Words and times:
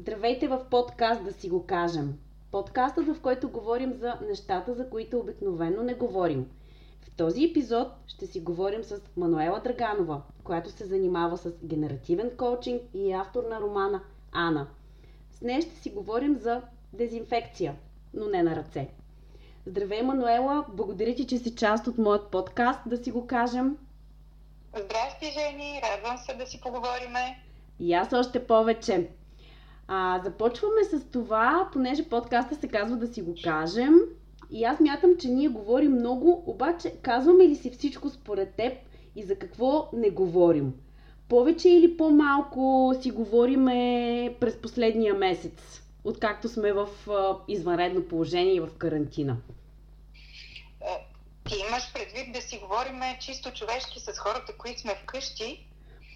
Здравейте 0.00 0.48
в 0.48 0.64
подкаст 0.70 1.24
Да 1.24 1.32
си 1.32 1.48
го 1.48 1.66
кажем. 1.66 2.18
Подкастът, 2.50 3.06
в 3.06 3.20
който 3.20 3.48
говорим 3.48 3.92
за 3.92 4.14
нещата, 4.28 4.74
за 4.74 4.90
които 4.90 5.18
обикновено 5.18 5.82
не 5.82 5.94
говорим. 5.94 6.50
В 7.00 7.10
този 7.16 7.44
епизод 7.44 7.88
ще 8.06 8.26
си 8.26 8.40
говорим 8.40 8.84
с 8.84 9.00
Мануела 9.16 9.60
Драганова, 9.60 10.22
която 10.44 10.70
се 10.70 10.86
занимава 10.86 11.38
с 11.38 11.52
генеративен 11.64 12.30
коучинг 12.36 12.82
и 12.94 13.12
е 13.12 13.14
автор 13.14 13.44
на 13.50 13.60
романа 13.60 14.00
Ана. 14.32 14.66
С 15.30 15.40
нея 15.40 15.62
ще 15.62 15.76
си 15.76 15.90
говорим 15.90 16.38
за 16.38 16.62
дезинфекция, 16.92 17.76
но 18.14 18.26
не 18.26 18.42
на 18.42 18.56
ръце. 18.56 18.88
Здравей, 19.66 20.02
Мануела! 20.02 20.64
Благодаря 20.68 21.14
ти, 21.14 21.26
че 21.26 21.38
си 21.38 21.56
част 21.56 21.86
от 21.86 21.98
моят 21.98 22.30
подкаст, 22.30 22.80
да 22.86 22.96
си 22.96 23.10
го 23.10 23.26
кажем. 23.26 23.76
Здрасти, 24.68 25.26
Жени! 25.32 25.80
Радвам 25.82 26.18
се 26.18 26.34
да 26.34 26.46
си 26.46 26.60
поговориме. 26.60 27.42
И 27.80 27.94
аз 27.94 28.12
още 28.12 28.46
повече. 28.46 29.08
А, 29.90 30.20
започваме 30.24 30.84
с 30.84 31.10
това, 31.12 31.68
понеже 31.72 32.08
подкаста 32.08 32.54
се 32.54 32.68
казва 32.68 32.96
да 32.96 33.06
си 33.06 33.22
го 33.22 33.34
кажем. 33.44 33.94
И 34.50 34.64
аз 34.64 34.80
мятам, 34.80 35.16
че 35.16 35.28
ние 35.28 35.48
говорим 35.48 35.92
много, 35.92 36.42
обаче 36.46 36.94
казваме 37.02 37.48
ли 37.48 37.56
си 37.56 37.70
всичко 37.70 38.10
според 38.10 38.54
теб 38.54 38.72
и 39.16 39.22
за 39.22 39.38
какво 39.38 39.88
не 39.92 40.10
говорим? 40.10 40.74
Повече 41.28 41.68
или 41.68 41.96
по-малко 41.96 42.92
си 43.02 43.10
говориме 43.10 44.36
през 44.40 44.56
последния 44.56 45.14
месец, 45.14 45.82
откакто 46.04 46.48
сме 46.48 46.72
в 46.72 46.88
извънредно 47.48 48.08
положение 48.08 48.54
и 48.54 48.60
в 48.60 48.68
карантина? 48.78 49.36
Е, 50.80 51.06
ти 51.48 51.54
имаш 51.68 51.92
предвид 51.92 52.32
да 52.32 52.40
си 52.40 52.58
говориме 52.58 53.18
чисто 53.20 53.52
човешки 53.52 54.00
с 54.00 54.18
хората, 54.18 54.52
които 54.58 54.80
сме 54.80 54.94
вкъщи 55.02 55.68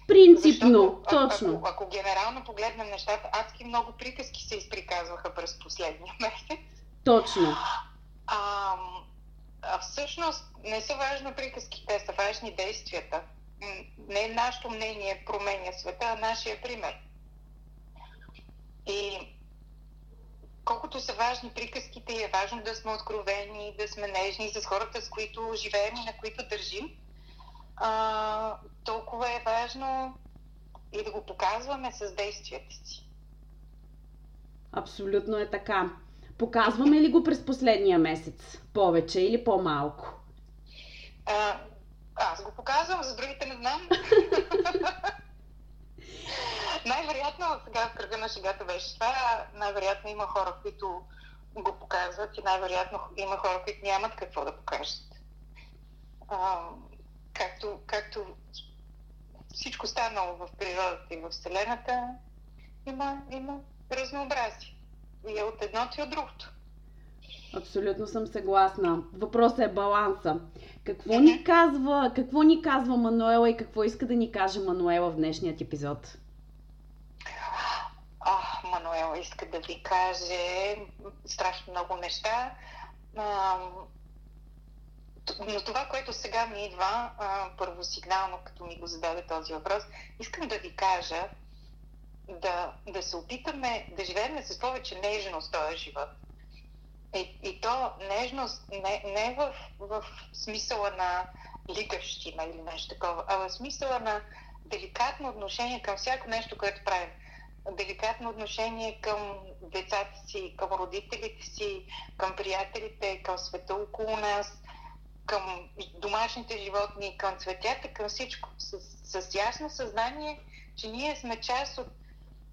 Принципно, 0.07 0.99
Защото, 1.03 1.29
точно. 1.29 1.53
Ако, 1.53 1.67
ако 1.67 1.89
генерално 1.89 2.43
погледнем 2.43 2.89
нещата, 2.89 3.29
адски 3.31 3.65
много 3.65 3.91
приказки 3.91 4.43
се 4.43 4.55
изприказваха 4.55 5.33
през 5.33 5.59
последния 5.59 6.13
месец. 6.21 6.65
Точно. 7.05 7.55
А, 8.27 8.75
а 9.61 9.79
всъщност 9.79 10.43
не 10.63 10.81
са 10.81 10.95
важни 10.95 11.33
приказките, 11.33 12.03
са 12.05 12.13
важни 12.13 12.55
действията. 12.55 13.21
Не 13.97 14.27
нашето 14.27 14.69
мнение 14.69 15.23
променя 15.25 15.71
света, 15.71 16.05
а 16.05 16.27
нашия 16.27 16.61
пример. 16.61 16.95
И 18.87 19.19
колкото 20.65 20.99
са 20.99 21.13
важни 21.13 21.49
приказките, 21.49 22.13
е 22.13 22.29
важно 22.33 22.63
да 22.63 22.75
сме 22.75 22.91
откровени, 22.91 23.75
да 23.79 23.87
сме 23.87 24.07
нежни 24.07 24.49
с 24.49 24.65
хората, 24.65 25.01
с 25.01 25.09
които 25.09 25.53
живеем 25.55 25.95
и 25.95 26.05
на 26.05 26.17
които 26.17 26.47
държим 26.47 26.89
а, 27.85 28.57
толкова 28.83 29.29
е 29.29 29.43
важно 29.45 30.17
и 30.93 31.03
да 31.03 31.11
го 31.11 31.25
показваме 31.25 31.91
с 31.91 32.15
действията 32.15 32.75
си. 32.75 33.09
Абсолютно 34.71 35.37
е 35.37 35.49
така. 35.49 35.89
Показваме 36.37 37.01
ли 37.01 37.11
го 37.11 37.23
през 37.23 37.45
последния 37.45 37.99
месец? 37.99 38.61
Повече 38.73 39.21
или 39.21 39.43
по-малко? 39.43 40.13
А, 41.25 41.59
аз 42.15 42.43
го 42.43 42.51
показвам, 42.51 43.03
за 43.03 43.15
другите 43.15 43.45
не 43.45 43.55
знам. 43.55 43.89
най-вероятно, 46.85 47.45
сега 47.65 47.89
в 47.89 47.93
кръга 47.97 48.17
на 48.17 48.29
шегата 48.29 48.65
беше 48.65 48.93
това, 48.93 49.45
най-вероятно 49.53 50.09
има 50.09 50.27
хора, 50.27 50.55
които 50.61 51.01
го 51.55 51.79
показват 51.79 52.37
и 52.37 52.41
най-вероятно 52.43 52.99
има 53.17 53.37
хора, 53.37 53.61
които 53.63 53.79
нямат 53.83 54.15
какво 54.15 54.45
да 54.45 54.57
покажат. 54.57 55.03
А, 56.27 56.69
както, 57.33 57.79
както 57.85 58.25
всичко 59.53 59.87
станало 59.87 60.35
в 60.35 60.49
природата 60.59 61.13
и 61.13 61.17
в 61.17 61.29
Вселената, 61.29 62.07
има, 62.87 63.21
има 63.31 63.59
разнообразие. 63.91 64.75
И 65.29 65.39
е 65.39 65.43
от 65.43 65.61
едното 65.61 65.99
и 65.99 66.03
от 66.03 66.09
другото. 66.09 66.53
Абсолютно 67.57 68.07
съм 68.07 68.27
съгласна. 68.27 69.03
Въпросът 69.13 69.59
е 69.59 69.67
баланса. 69.67 70.39
Какво 70.83 71.19
ни 71.19 71.43
казва, 71.43 72.11
какво 72.15 72.41
ни 72.41 72.61
казва 72.61 72.97
Мануела 72.97 73.49
и 73.49 73.57
какво 73.57 73.83
иска 73.83 74.07
да 74.07 74.13
ни 74.13 74.31
каже 74.31 74.59
Мануела 74.59 75.11
в 75.11 75.15
днешният 75.15 75.61
епизод? 75.61 76.17
А, 78.19 78.67
Мануела 78.67 79.19
иска 79.19 79.45
да 79.45 79.59
ви 79.59 79.83
каже 79.83 80.75
страшно 81.25 81.73
много 81.73 81.95
неща. 81.95 82.51
Но 85.39 85.63
това, 85.63 85.85
което 85.85 86.13
сега 86.13 86.47
ми 86.47 86.65
идва 86.65 87.11
първосигнално, 87.57 88.39
като 88.43 88.65
ми 88.65 88.79
го 88.79 88.87
зададе 88.87 89.27
този 89.27 89.53
въпрос, 89.53 89.83
искам 90.19 90.47
да 90.47 90.57
ви 90.57 90.75
кажа 90.75 91.29
да, 92.29 92.73
да 92.87 93.03
се 93.03 93.15
опитаме 93.15 93.87
да 93.97 94.05
живеем 94.05 94.43
с 94.43 94.59
повече 94.59 94.99
нежност 94.99 95.51
този 95.51 95.77
живот. 95.77 96.09
И, 97.15 97.39
и 97.43 97.61
то 97.61 97.91
нежност 97.99 98.63
не, 98.71 99.03
не 99.05 99.35
в, 99.37 99.53
в 99.79 100.03
смисъла 100.33 100.91
на 100.91 101.27
лигащина 101.69 102.43
или 102.43 102.61
нещо 102.61 102.95
такова, 102.95 103.23
а 103.27 103.37
в 103.37 103.49
смисъла 103.49 103.99
на 103.99 104.21
деликатно 104.65 105.29
отношение 105.29 105.81
към 105.81 105.97
всяко 105.97 106.29
нещо, 106.29 106.57
което 106.57 106.83
правим. 106.85 107.09
Деликатно 107.71 108.29
отношение 108.29 108.99
към 109.01 109.39
децата 109.61 110.19
си, 110.27 110.53
към 110.57 110.69
родителите 110.71 111.45
си, 111.45 111.85
към 112.17 112.35
приятелите, 112.35 113.23
към 113.23 113.37
света 113.37 113.75
около 113.75 114.17
нас, 114.17 114.62
към 115.25 115.69
домашните 116.01 116.57
животни, 116.57 117.17
към 117.17 117.37
цветята, 117.37 117.93
към 117.93 118.09
всичко. 118.09 118.49
С, 118.57 118.79
с 119.03 119.35
ясно 119.35 119.69
съзнание, 119.69 120.39
че 120.75 120.87
ние 120.87 121.15
сме 121.15 121.41
част 121.41 121.77
от 121.77 121.87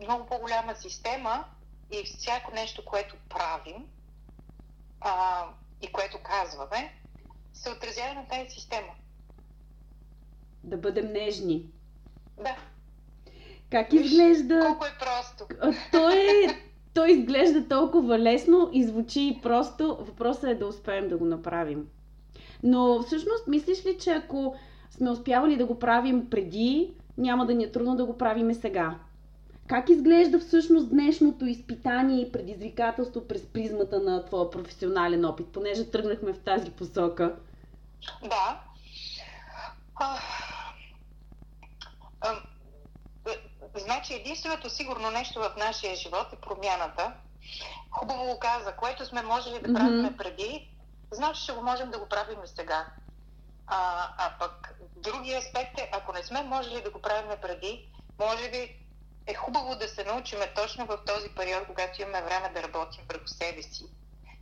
много 0.00 0.26
по-голяма 0.26 0.74
система 0.74 1.44
и 1.92 2.04
всяко 2.04 2.54
нещо, 2.54 2.84
което 2.84 3.16
правим 3.28 3.86
а, 5.00 5.44
и 5.82 5.92
което 5.92 6.18
казваме, 6.22 6.94
се 7.52 7.70
отразява 7.70 8.14
на 8.14 8.28
тази 8.28 8.50
система. 8.50 8.92
Да 10.64 10.76
бъдем 10.76 11.12
нежни. 11.12 11.66
Да. 12.36 12.56
Как 13.70 13.92
изглежда... 13.92 14.60
Колко 14.66 14.84
е 14.84 14.98
просто. 15.00 15.46
То 15.92 16.10
е... 16.10 16.60
То 16.94 17.06
изглежда 17.06 17.68
толкова 17.68 18.18
лесно 18.18 18.70
и 18.72 18.84
звучи 18.84 19.40
просто. 19.42 19.96
Въпросът 20.00 20.44
е 20.44 20.54
да 20.54 20.66
успеем 20.66 21.08
да 21.08 21.18
го 21.18 21.24
направим. 21.24 21.88
Но 22.62 23.02
всъщност 23.02 23.46
мислиш 23.46 23.86
ли, 23.86 23.98
че 23.98 24.10
ако 24.10 24.56
сме 24.90 25.10
успявали 25.10 25.56
да 25.56 25.66
го 25.66 25.78
правим 25.78 26.30
преди, 26.30 26.94
няма 27.18 27.46
да 27.46 27.54
ни 27.54 27.64
е 27.64 27.72
трудно 27.72 27.96
да 27.96 28.04
го 28.04 28.18
правим 28.18 28.54
сега? 28.54 28.98
Как 29.66 29.88
изглежда 29.88 30.38
всъщност 30.38 30.90
днешното 30.90 31.46
изпитание 31.46 32.20
и 32.20 32.32
предизвикателство 32.32 33.28
през 33.28 33.46
призмата 33.46 34.00
на 34.00 34.24
твоя 34.24 34.50
професионален 34.50 35.24
опит, 35.24 35.46
понеже 35.52 35.90
тръгнахме 35.90 36.32
в 36.32 36.40
тази 36.40 36.70
посока? 36.70 37.36
Да. 38.22 38.60
А, 39.94 40.18
а, 42.20 42.34
значи 43.76 44.14
единственото 44.14 44.70
сигурно 44.70 45.10
нещо 45.10 45.40
в 45.40 45.52
нашия 45.58 45.96
живот 45.96 46.26
е 46.32 46.36
промяната. 46.36 47.12
Хубаво 47.90 48.24
го 48.24 48.38
каза, 48.38 48.72
което 48.72 49.06
сме 49.06 49.22
можели 49.22 49.60
да 49.62 49.74
правим 49.74 50.04
mm-hmm. 50.04 50.16
преди, 50.16 50.68
значи 51.10 51.42
ще 51.42 51.52
го 51.52 51.62
можем 51.62 51.90
да 51.90 51.98
го 51.98 52.08
правим 52.08 52.38
и 52.44 52.48
сега. 52.48 52.86
А, 53.66 54.10
а 54.18 54.38
пък 54.38 54.74
другия 54.96 55.38
аспект 55.38 55.78
е, 55.78 55.90
ако 55.92 56.12
не 56.12 56.22
сме 56.22 56.42
можели 56.42 56.82
да 56.82 56.90
го 56.90 57.02
правим 57.02 57.40
преди, 57.42 57.88
може 58.18 58.50
би 58.50 58.76
е 59.26 59.34
хубаво 59.34 59.76
да 59.76 59.88
се 59.88 60.04
научиме 60.04 60.54
точно 60.54 60.86
в 60.86 60.98
този 61.06 61.28
период, 61.28 61.66
когато 61.66 62.02
имаме 62.02 62.22
време 62.22 62.48
да 62.48 62.62
работим 62.62 63.04
върху 63.08 63.26
себе 63.26 63.62
си 63.62 63.84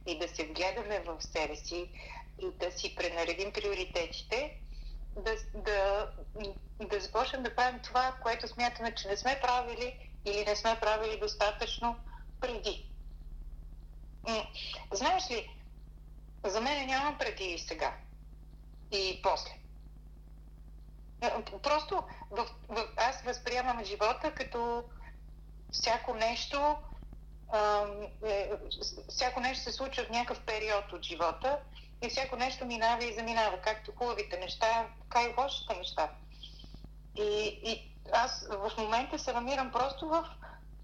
и 0.07 0.19
да 0.19 0.29
се 0.29 0.47
вгледаме 0.47 1.01
в 1.01 1.23
себе 1.23 1.57
си 1.57 1.91
и 2.43 2.51
да 2.51 2.73
си 2.73 2.95
пренаредим 2.95 3.53
приоритетите, 3.53 4.61
да, 5.17 5.33
да, 5.55 6.07
да 6.81 7.01
започнем 7.01 7.43
да 7.43 7.55
правим 7.55 7.81
това, 7.81 8.15
което 8.23 8.49
смятаме, 8.49 8.95
че 8.95 9.09
не 9.09 9.17
сме 9.17 9.41
правили 9.43 10.11
или 10.25 10.45
не 10.45 10.57
сме 10.57 10.81
правили 10.81 11.21
достатъчно 11.21 11.97
преди. 12.41 12.89
Знаеш 14.93 15.31
ли, 15.31 15.51
за 16.45 16.61
мен 16.61 16.87
няма 16.87 17.19
преди 17.19 17.45
и 17.45 17.59
сега. 17.59 17.95
И 18.93 19.21
после. 19.23 19.51
Е, 21.21 21.31
просто 21.63 22.03
в, 22.31 22.47
в, 22.69 22.89
аз 22.97 23.23
възприемам 23.23 23.85
живота 23.85 24.35
като 24.35 24.85
всяко 25.73 26.15
нещо, 26.15 26.77
а, 27.53 27.87
е, 28.27 28.51
всяко 29.09 29.41
нещо 29.41 29.65
се 29.65 29.73
случва 29.73 30.05
в 30.05 30.11
някакъв 30.11 30.41
период 30.45 30.93
от 30.93 31.03
живота 31.03 31.59
и 32.03 32.09
всяко 32.09 32.37
нещо 32.37 32.67
минава 32.67 33.05
и 33.05 33.15
заминава, 33.15 33.61
както 33.61 33.93
хубавите 33.93 34.39
неща, 34.39 34.87
така 35.03 35.23
и 35.23 35.35
лошите 35.39 35.77
неща. 35.77 36.11
И, 37.17 37.61
и 37.65 37.93
аз 38.13 38.49
в 38.51 38.73
момента 38.79 39.19
се 39.19 39.33
намирам 39.33 39.71
просто 39.73 40.09
в 40.09 40.29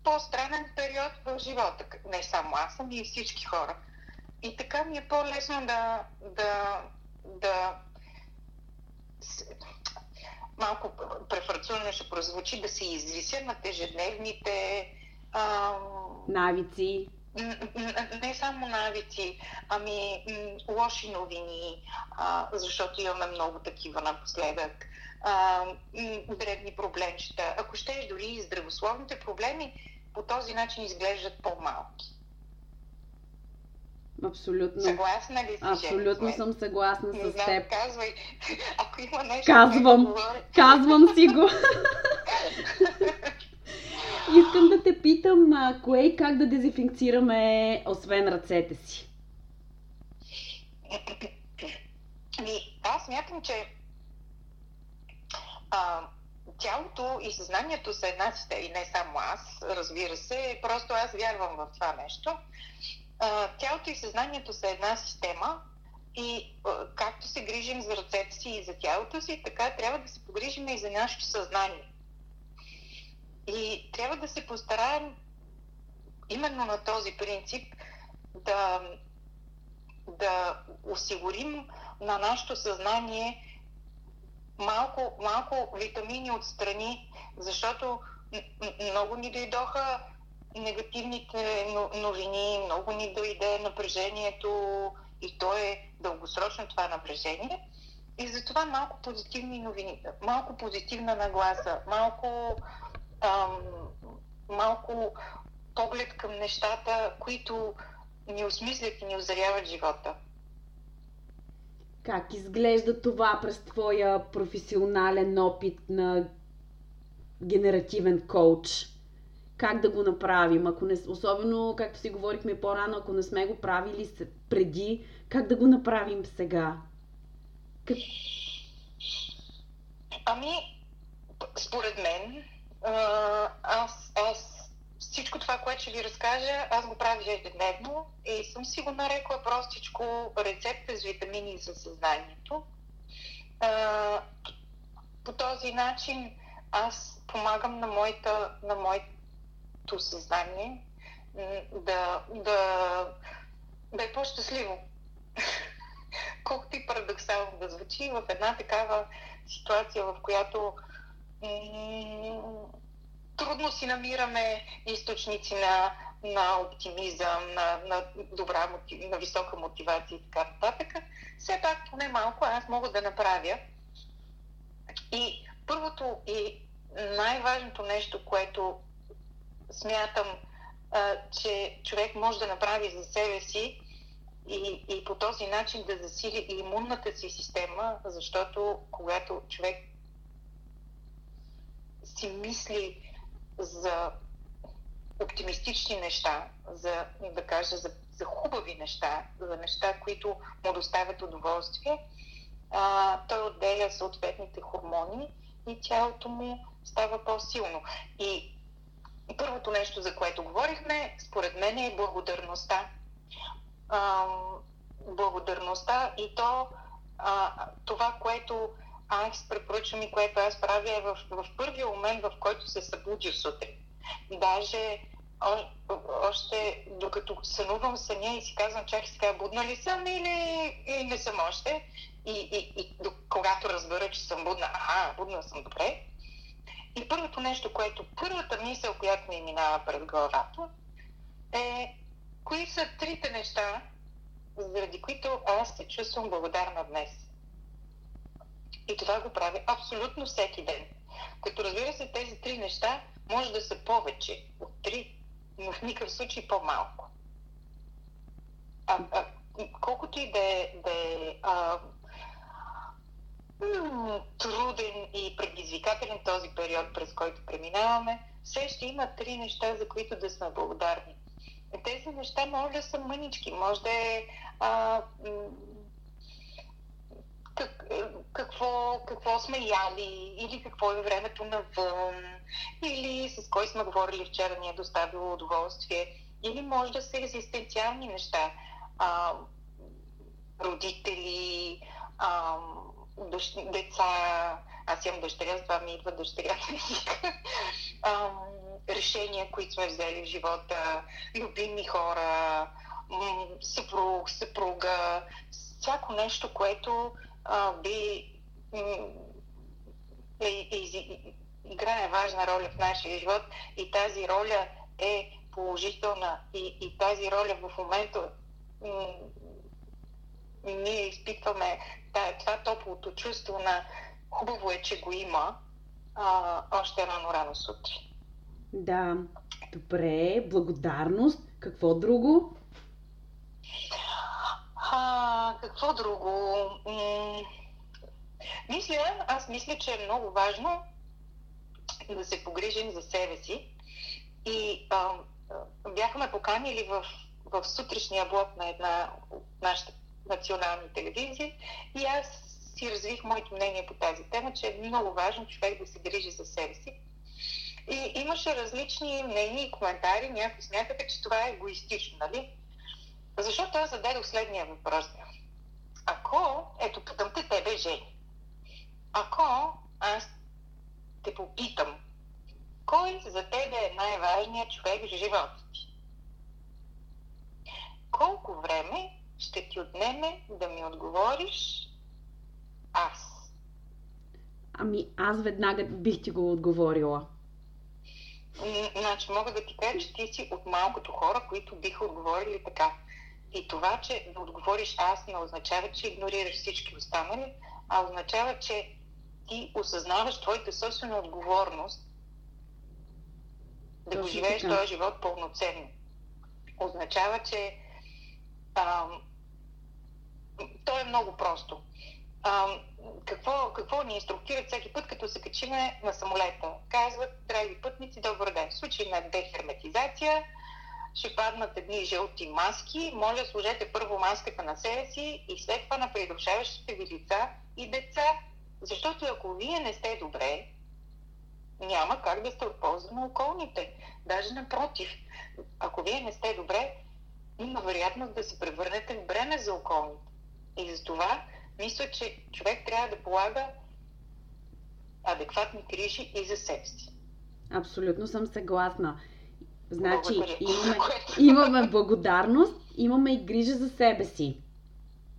по-странен 0.04 0.64
период 0.76 1.12
в 1.24 1.38
живота. 1.38 1.84
Не 2.12 2.22
само 2.22 2.56
аз, 2.56 2.80
ами 2.80 2.96
и 2.96 3.04
всички 3.04 3.44
хора. 3.44 3.76
И 4.44 4.56
така 4.56 4.84
ми 4.84 4.98
е 4.98 5.08
по-лесно 5.08 5.66
да, 5.66 6.04
да, 6.36 6.82
да 7.24 7.78
малко 10.58 10.90
префрацунно 11.28 11.92
ще 11.92 12.10
прозвучи, 12.10 12.60
да 12.60 12.68
се 12.68 12.84
извися 12.84 13.40
на 13.44 13.56
ежедневните 13.64 14.88
ам, 15.32 15.76
Навици? 16.28 17.08
Не 18.22 18.34
само 18.34 18.68
навици, 18.68 19.40
ами 19.68 20.24
лоши 20.68 21.10
новини, 21.10 21.82
а, 22.10 22.48
защото 22.52 23.00
имаме 23.00 23.26
много 23.26 23.58
такива 23.58 24.00
напоследък. 24.00 24.86
А, 25.20 25.64
древни 26.28 26.76
проблемчета. 26.76 27.54
Ако 27.58 27.76
щеш 27.76 28.08
дори 28.08 28.26
и 28.26 28.42
здравословните 28.42 29.20
проблеми, 29.20 29.74
по 30.14 30.22
този 30.22 30.54
начин 30.54 30.84
изглеждат 30.84 31.42
по-малки. 31.42 32.13
Абсолютно. 34.24 34.82
Съгласна 34.82 35.42
ли 35.42 35.48
си? 35.48 35.58
Абсолютно 35.60 36.32
съм 36.32 36.52
съгласна 36.52 37.08
Не 37.08 37.18
с 37.20 37.30
знам, 37.30 37.46
теб. 37.46 37.70
казвай. 37.70 38.14
Ако 38.78 39.00
има 39.00 39.24
нещо... 39.24 39.52
Казвам. 39.52 40.04
което 40.04 40.20
говоря- 40.20 40.42
Казвам 40.54 41.08
си 41.14 41.26
го. 41.26 41.48
Искам 44.38 44.68
да 44.68 44.82
те 44.84 45.02
питам, 45.02 45.52
а, 45.52 45.80
кое 45.82 46.00
и 46.00 46.16
как 46.16 46.38
да 46.38 46.46
дезинфекцираме, 46.46 47.82
освен 47.86 48.28
ръцете 48.28 48.74
си? 48.74 49.08
Аз 52.82 53.08
мятам, 53.08 53.42
че 53.42 53.66
а, 55.70 56.00
тялото 56.58 57.18
и 57.22 57.32
съзнанието 57.32 57.92
са 57.92 58.08
една 58.08 58.32
и 58.60 58.68
не 58.68 58.84
само 58.84 59.18
аз, 59.18 59.62
разбира 59.62 60.16
се, 60.16 60.58
просто 60.62 60.94
аз 60.94 61.12
вярвам 61.12 61.56
в 61.56 61.66
това 61.74 61.92
нещо. 62.02 62.30
Тялото 63.58 63.90
и 63.90 63.96
съзнанието 63.96 64.52
са 64.52 64.70
една 64.70 64.96
система 64.96 65.62
и 66.14 66.56
а, 66.64 66.86
както 66.94 67.28
се 67.28 67.44
грижим 67.44 67.82
за 67.82 67.96
ръцете 67.96 68.36
си 68.36 68.50
и 68.50 68.64
за 68.64 68.74
тялото 68.74 69.20
си, 69.20 69.42
така 69.44 69.76
трябва 69.76 69.98
да 69.98 70.08
се 70.08 70.24
погрижим 70.24 70.68
и 70.68 70.78
за 70.78 70.90
нашето 70.90 71.24
съзнание. 71.24 71.92
И 73.46 73.90
трябва 73.92 74.16
да 74.16 74.28
се 74.28 74.46
постараем 74.46 75.16
именно 76.28 76.64
на 76.64 76.84
този 76.84 77.16
принцип 77.16 77.74
да, 78.34 78.80
да 80.08 80.62
осигурим 80.84 81.68
на 82.00 82.18
нашето 82.18 82.56
съзнание 82.56 83.58
малко, 84.58 85.18
малко 85.22 85.76
витамини 85.76 86.30
отстрани, 86.30 87.12
защото 87.36 88.00
много 88.80 89.16
ни 89.16 89.32
дойдоха 89.32 90.00
негативните 90.60 91.66
но- 91.74 92.00
новини, 92.00 92.60
много 92.64 92.92
ни 92.92 93.14
дойде 93.14 93.58
напрежението 93.58 94.50
и 95.22 95.38
то 95.38 95.56
е 95.56 95.90
дългосрочно 96.00 96.68
това 96.68 96.88
напрежение. 96.88 97.68
И 98.18 98.28
затова 98.28 98.64
малко 98.64 98.98
позитивни 99.02 99.58
новини, 99.58 100.02
малко 100.22 100.56
позитивна 100.56 101.16
нагласа, 101.16 101.80
малко, 101.86 102.56
ам, 103.20 103.58
малко 104.48 105.14
поглед 105.74 106.16
към 106.16 106.38
нещата, 106.38 107.16
които 107.20 107.74
ни 108.26 108.44
осмислят 108.44 108.92
и 109.02 109.04
ни 109.04 109.16
озаряват 109.16 109.66
живота. 109.66 110.14
Как 112.02 112.34
изглежда 112.34 113.00
това 113.00 113.38
през 113.42 113.64
твоя 113.64 114.30
професионален 114.30 115.38
опит 115.38 115.80
на 115.88 116.28
генеративен 117.42 118.26
коуч? 118.26 118.93
Как 119.56 119.80
да 119.80 119.90
го 119.90 120.02
направим? 120.02 120.66
Ако 120.66 120.84
не, 120.84 120.94
особено, 121.08 121.74
както 121.78 121.98
си 121.98 122.10
говорихме 122.10 122.60
по-рано, 122.60 122.96
ако 122.96 123.12
не 123.12 123.22
сме 123.22 123.46
го 123.46 123.60
правили 123.60 124.10
преди, 124.50 125.06
как 125.28 125.46
да 125.46 125.56
го 125.56 125.66
направим 125.66 126.26
сега? 126.26 126.76
Как... 127.84 127.96
Ами, 130.26 130.50
според 131.58 131.96
мен, 131.96 132.44
аз, 133.62 134.12
аз 134.14 134.70
всичко 134.98 135.38
това, 135.38 135.58
което 135.58 135.82
ще 135.82 135.90
ви 135.90 136.04
разкажа, 136.04 136.66
аз 136.70 136.86
го 136.86 136.94
правя 136.94 137.20
ежедневно 137.20 138.06
и 138.24 138.44
съм 138.44 138.64
си 138.64 138.82
го 138.82 138.90
нарекла 138.90 139.42
простичко 139.42 140.32
рецепта 140.38 140.96
с 140.96 141.02
витамини 141.04 141.58
за 141.58 141.74
съзнанието. 141.74 142.62
А, 143.60 144.20
по 145.24 145.32
този 145.32 145.72
начин 145.72 146.36
аз 146.72 147.22
помагам 147.26 147.78
на, 147.78 147.86
моята, 147.86 148.50
на 148.62 148.74
моето 149.84 150.00
съзнание 150.00 150.82
да, 151.72 152.24
да, 152.34 153.08
да 153.92 154.04
е 154.04 154.12
по-щастливо. 154.12 154.78
Колкото 156.44 156.76
и 156.76 156.86
парадоксално 156.86 157.58
да 157.58 157.68
звучи, 157.68 158.10
в 158.10 158.22
една 158.28 158.56
такава 158.56 159.06
ситуация, 159.46 160.04
в 160.04 160.16
която 160.22 160.74
трудно 163.36 163.72
си 163.72 163.86
намираме 163.86 164.66
източници 164.86 165.54
на, 165.54 165.92
на 166.22 166.60
оптимизъм, 166.60 167.54
на, 167.54 167.80
на 167.86 168.04
добра, 168.32 168.70
на 169.10 169.18
висока 169.18 169.56
мотивация 169.56 170.16
и 170.16 170.22
така 170.22 170.50
нататък, 170.50 170.94
все 171.38 171.60
пак 171.62 171.90
поне 171.90 172.08
малко 172.08 172.44
аз 172.44 172.68
мога 172.68 172.92
да 172.92 173.02
направя. 173.02 173.58
И 175.12 175.46
първото 175.66 176.16
и 176.26 176.60
най-важното 176.96 177.82
нещо, 177.82 178.24
което 178.24 178.80
смятам, 179.70 180.26
а, 180.90 181.16
че 181.40 181.80
човек 181.84 182.14
може 182.14 182.38
да 182.38 182.46
направи 182.46 182.90
за 182.90 183.04
себе 183.04 183.40
си 183.40 183.80
и, 184.48 184.84
и 184.88 185.04
по 185.04 185.14
този 185.14 185.46
начин 185.46 185.84
да 185.86 185.98
засили 186.02 186.46
и 186.48 186.54
имунната 186.54 187.16
си 187.16 187.30
система, 187.30 187.96
защото 188.04 188.78
когато 188.90 189.42
човек 189.48 189.76
си 192.04 192.28
мисли 192.28 193.12
за 193.58 194.12
оптимистични 195.20 195.96
неща, 195.96 196.48
за, 196.72 197.06
да 197.34 197.46
кажа, 197.46 197.76
за, 197.76 197.90
за 198.16 198.24
хубави 198.24 198.74
неща, 198.74 199.26
за 199.40 199.56
неща, 199.56 200.00
които 200.00 200.36
му 200.64 200.72
доставят 200.72 201.22
удоволствие, 201.22 201.98
а, 202.70 203.20
той 203.28 203.46
отделя 203.46 203.90
съответните 203.90 204.60
хормони 204.60 205.28
и 205.68 205.80
тялото 205.80 206.28
му 206.28 206.66
става 206.84 207.24
по-силно. 207.24 207.82
И 208.18 208.53
първото 209.38 209.70
нещо, 209.70 210.02
за 210.02 210.16
което 210.16 210.42
говорихме, 210.42 211.16
според 211.26 211.60
мен 211.60 211.78
е 211.78 211.96
благодарността. 211.96 212.88
А, 213.88 214.26
благодарността 215.06 216.14
и 216.18 216.34
то 216.34 216.68
а, 217.18 217.52
това, 217.84 218.16
което 218.20 218.70
аз 219.08 219.48
препоръчвам 219.48 220.02
и 220.02 220.10
което 220.10 220.40
аз 220.40 220.60
правя 220.60 220.90
е 220.90 221.00
в, 221.00 221.18
в 221.30 221.46
първия 221.56 221.86
момент, 221.86 222.22
в 222.22 222.32
който 222.40 222.68
се 222.68 222.82
събудя 222.82 223.32
сутрин. 223.32 223.78
Даже 224.30 225.00
о, 225.40 225.64
още 226.22 226.84
докато 226.90 227.38
сънувам 227.42 227.96
съня 227.96 228.34
и 228.34 228.42
си 228.42 228.54
казвам, 228.54 228.86
чакай 228.86 229.08
сега, 229.08 229.32
будна 229.32 229.64
ли 229.64 229.76
съм 229.76 230.06
или, 230.06 230.84
или 230.86 231.04
не 231.04 231.18
съм 231.18 231.34
още? 231.48 231.84
И, 232.26 232.32
и, 232.32 232.80
и 232.80 232.96
когато 233.28 233.68
разбера, 233.68 234.10
че 234.10 234.20
съм 234.20 234.44
будна, 234.44 234.66
аха, 234.72 235.14
будна 235.16 235.42
съм 235.42 235.62
добре. 235.62 236.06
И 236.96 237.08
първото 237.08 237.40
нещо, 237.40 237.72
което, 237.72 238.06
първата 238.16 238.62
мисъл, 238.62 238.94
която 238.98 239.28
ми 239.28 239.40
минава 239.40 239.84
пред 239.86 240.04
главата, 240.04 240.68
е 241.52 241.96
кои 242.44 242.66
са 242.66 242.88
трите 242.98 243.30
неща, 243.30 243.82
заради 244.56 245.02
които 245.02 245.40
аз 245.46 245.76
се 245.76 245.88
чувствам 245.88 246.30
благодарна 246.30 246.84
днес. 246.84 247.10
И 248.88 248.96
това 248.96 249.20
го 249.20 249.30
правя 249.30 249.60
абсолютно 249.66 250.26
всеки 250.26 250.64
ден. 250.64 250.86
Като 251.42 251.64
разбира 251.64 251.92
се, 251.92 252.12
тези 252.12 252.40
три 252.40 252.58
неща 252.58 253.02
може 253.30 253.52
да 253.52 253.60
са 253.60 253.84
повече 253.84 254.46
от 254.60 254.82
три, 254.82 255.16
но 255.58 255.72
в 255.72 255.82
никакъв 255.82 256.12
случай 256.12 256.48
по-малко. 256.48 257.10
А, 258.86 258.98
а, 259.12 259.26
колкото 259.80 260.18
и 260.18 260.32
да 260.32 260.38
е, 260.38 260.72
да 260.84 260.90
е 260.90 261.38
а, 261.42 261.78
труден 264.38 265.08
и 265.14 265.36
предизвикателен 265.36 266.18
този 266.24 266.50
период, 266.56 266.94
през 266.94 267.14
който 267.14 267.46
преминаваме, 267.46 268.22
все 268.44 268.68
ще 268.68 268.86
има 268.86 269.08
три 269.16 269.36
неща, 269.36 269.76
за 269.76 269.88
които 269.88 270.18
да 270.18 270.30
сме 270.30 270.50
благодарни. 270.50 271.14
Тези 271.84 272.08
неща 272.08 272.46
може 272.46 272.72
да 272.72 272.82
са 272.82 272.98
мънички, 272.98 273.52
може 273.52 273.82
да 273.82 273.90
е 273.90 274.26
а, 274.60 275.02
как, 277.54 277.84
какво, 278.32 279.00
какво 279.06 279.38
сме 279.38 279.58
яли, 279.58 280.34
или 280.38 280.62
какво 280.62 280.92
е 280.92 281.02
времето 281.02 281.44
навън, 281.44 282.24
или 282.84 283.28
с 283.28 283.50
кой 283.50 283.66
сме 283.66 283.84
говорили 283.84 284.24
вчера 284.24 284.60
ни 284.60 284.68
е 284.68 284.72
доставило 284.72 285.32
удоволствие, 285.32 286.06
или 286.42 286.62
може 286.62 286.92
да 286.92 287.02
са 287.02 287.18
екзистенциални 287.18 288.06
неща. 288.06 288.52
А, 288.98 289.32
родители, 290.60 291.80
а, 292.18 292.56
дъщ, 293.18 293.56
деца, 293.72 294.58
аз 294.86 295.06
имам 295.06 295.20
дъщеря, 295.20 295.58
с 295.58 295.62
това 295.62 295.80
ми 295.80 295.94
идва 295.94 296.12
дъщерята 296.12 296.72
ми. 296.72 296.78
а, 298.02 298.30
решения, 298.88 299.50
които 299.50 299.72
сме 299.72 299.86
взели 299.86 300.22
в 300.22 300.28
живота, 300.28 301.04
любими 301.36 301.84
хора, 301.84 302.70
съпруг, 303.60 304.30
съпруга, 304.30 305.22
всяко 305.80 306.12
нещо, 306.12 306.54
което 306.54 307.12
а, 307.44 307.72
би 307.72 308.30
е, 308.72 308.80
е, 310.40 310.68
е, 310.72 311.34
играе 311.64 312.08
важна 312.08 312.46
роля 312.46 312.70
в 312.74 312.78
нашия 312.78 313.18
живот 313.18 313.42
и 313.76 313.90
тази 313.90 314.28
роля 314.28 314.68
е 314.98 315.30
положителна 315.52 316.40
и, 316.54 316.76
и 316.80 316.98
тази 316.98 317.30
роля 317.30 317.56
в 317.62 317.78
момента 317.78 318.28
ние 320.64 321.08
изпитваме 321.08 321.78
това 322.40 322.62
топлото 322.64 323.12
чувство 323.14 323.58
на 323.58 323.84
хубаво 324.30 324.70
е, 324.70 324.82
че 324.82 325.00
го 325.00 325.12
има 325.12 325.58
а, 326.14 326.62
още 326.70 327.06
рано-рано 327.06 327.54
сутрин. 327.54 327.98
Да, 328.72 329.16
добре, 329.72 330.40
благодарност. 330.46 331.40
Какво 331.60 331.94
друго? 331.94 332.56
А, 334.92 335.56
какво 335.60 335.94
друго? 335.94 336.56
М- 336.86 337.42
мисля, 338.68 339.24
аз 339.28 339.48
мисля, 339.48 339.78
че 339.78 339.92
е 339.92 340.04
много 340.04 340.30
важно 340.30 340.82
да 342.08 342.24
се 342.24 342.44
погрижим 342.44 342.90
за 342.90 343.02
себе 343.02 343.36
си. 343.36 343.68
И 344.46 344.86
а, 344.90 345.14
бяхме 345.94 346.30
поканили 346.30 346.88
в, 346.90 347.04
в 347.44 347.64
сутрешния 347.64 348.28
блок 348.28 348.56
на 348.56 348.68
една 348.68 349.12
от 349.30 349.44
нашите 349.62 349.92
национални 350.28 350.88
телевизии 350.94 351.54
и 351.94 352.04
аз 352.04 352.26
си 352.76 352.90
развих 352.90 353.24
моето 353.24 353.54
мнение 353.54 353.86
по 353.86 353.94
тази 353.94 354.24
тема, 354.24 354.52
че 354.52 354.66
е 354.66 354.88
много 354.88 355.12
важно 355.12 355.46
човек 355.46 355.78
да 355.78 355.86
се 355.86 355.98
грижи 355.98 356.30
за 356.30 356.44
себе 356.44 356.74
си. 356.74 357.00
И 357.90 358.12
имаше 358.14 358.56
различни 358.56 359.22
мнения 359.22 359.64
и 359.64 359.70
коментари. 359.70 360.30
Някои 360.30 360.62
смятаха, 360.62 361.06
че 361.06 361.22
това 361.22 361.46
е 361.46 361.50
егоистично, 361.50 362.18
нали? 362.18 362.50
Защото 363.38 363.78
аз 363.78 363.90
зададох 363.90 364.26
следния 364.26 364.66
въпрос. 364.66 365.06
Ако, 366.06 366.66
ето 366.80 367.04
питам 367.04 367.30
те 367.34 367.48
тебе, 367.48 367.76
Жени, 367.76 368.16
ако 369.12 369.72
аз 370.00 370.28
те 371.22 371.34
попитам, 371.34 371.96
кой 372.86 373.20
за 373.26 373.42
тебе 373.50 373.76
е 373.76 373.94
най-важният 373.94 374.70
човек 374.70 375.02
в 375.02 375.16
живота 375.16 375.64
ти? 375.72 375.88
Колко 378.10 378.60
време 378.60 379.23
ще 379.38 379.68
ти 379.68 379.80
отнеме 379.80 380.40
да 380.48 380.68
ми 380.68 380.84
отговориш 380.84 381.88
аз? 382.92 383.34
Ами 384.72 385.08
аз 385.16 385.42
веднага 385.42 385.84
бих 385.84 386.22
ти 386.22 386.30
го 386.30 386.52
отговорила. 386.52 387.26
Значи 388.96 389.32
мога 389.32 389.52
да 389.52 389.66
ти 389.66 389.76
кажа, 389.76 389.98
че 389.98 390.12
ти 390.12 390.26
си 390.32 390.48
от 390.52 390.66
малкото 390.66 391.12
хора, 391.12 391.46
които 391.48 391.76
биха 391.76 392.04
отговорили 392.04 392.64
така. 392.64 392.92
И 393.54 393.68
това, 393.68 394.00
че 394.00 394.32
да 394.34 394.40
отговориш 394.40 394.94
аз 394.98 395.26
не 395.26 395.36
означава, 395.36 395.92
че 395.92 396.08
игнорираш 396.08 396.54
всички 396.54 396.96
останали, 396.96 397.52
а 397.88 398.04
означава, 398.04 398.58
че 398.58 398.96
ти 399.48 399.72
осъзнаваш 399.74 400.40
твоята 400.40 400.72
собствена 400.72 401.18
отговорност 401.18 402.06
да 404.06 404.22
го 404.22 404.26
живееш 404.26 404.62
така. 404.62 404.76
този 404.76 404.88
живот 404.88 405.14
пълноценно. 405.22 405.88
Означава, 406.80 407.38
че 407.38 407.78
то 410.84 411.00
е 411.00 411.04
много 411.04 411.36
просто. 411.36 411.82
А, 412.42 412.66
какво, 413.24 413.72
какво 413.72 414.02
ни 414.02 414.14
инструктират 414.14 414.66
всеки 414.66 414.92
път, 414.92 415.06
като 415.06 415.28
се 415.28 415.40
качиме 415.40 416.00
на 416.04 416.12
самолета? 416.12 416.72
Казват, 416.88 417.46
драги 417.46 417.80
пътници, 417.82 418.20
добър 418.20 418.52
ден. 418.52 418.70
В 418.70 418.74
случай 418.74 419.06
на 419.10 419.20
дехерметизация 419.30 420.44
ще 421.14 421.36
паднат 421.36 421.78
едни 421.78 422.04
жълти 422.04 422.48
маски. 422.48 423.12
Моля, 423.14 423.44
сложете 423.44 423.92
първо 423.92 424.18
маската 424.18 424.62
на 424.62 424.76
себе 424.76 425.06
си 425.06 425.44
и 425.48 425.62
след 425.62 425.82
това 425.82 425.98
на 425.98 426.12
придружаващите 426.12 426.94
ви 426.94 427.06
лица 427.06 427.48
и 427.76 427.90
деца. 427.90 428.38
Защото 428.82 429.24
ако 429.24 429.54
вие 429.54 429.80
не 429.80 429.92
сте 429.92 430.18
добре, 430.20 430.66
няма 431.80 432.22
как 432.22 432.42
да 432.42 432.50
сте 432.50 432.64
от 432.64 432.80
полза 432.80 433.14
на 433.14 433.26
околните. 433.26 433.94
Даже 434.26 434.54
напротив, 434.54 435.10
ако 435.78 436.02
вие 436.02 436.20
не 436.20 436.32
сте 436.32 436.54
добре, 436.54 437.03
има 437.58 437.80
вероятност 437.80 438.34
да 438.34 438.42
се 438.42 438.58
превърнете 438.58 439.14
в 439.14 439.26
бреме 439.26 439.58
за 439.58 439.74
околните. 439.74 440.22
И 440.78 440.96
за 440.96 441.04
това 441.04 441.42
мисля, 441.78 442.10
че 442.10 442.38
човек 442.52 442.86
трябва 442.86 443.08
да 443.08 443.22
полага 443.22 443.66
адекватни 445.24 445.84
грижи 445.90 446.32
и 446.34 446.44
за 446.44 446.56
себе 446.56 446.86
си. 446.86 447.08
Абсолютно 447.70 448.26
съм 448.26 448.46
съгласна. 448.46 449.20
Значи, 449.90 450.32
имаме, 450.60 450.98
имаме 451.38 451.88
благодарност, 451.88 452.74
имаме 452.96 453.32
и 453.32 453.44
грижа 453.44 453.74
за 453.74 453.88
себе 453.88 454.24
си. 454.24 454.58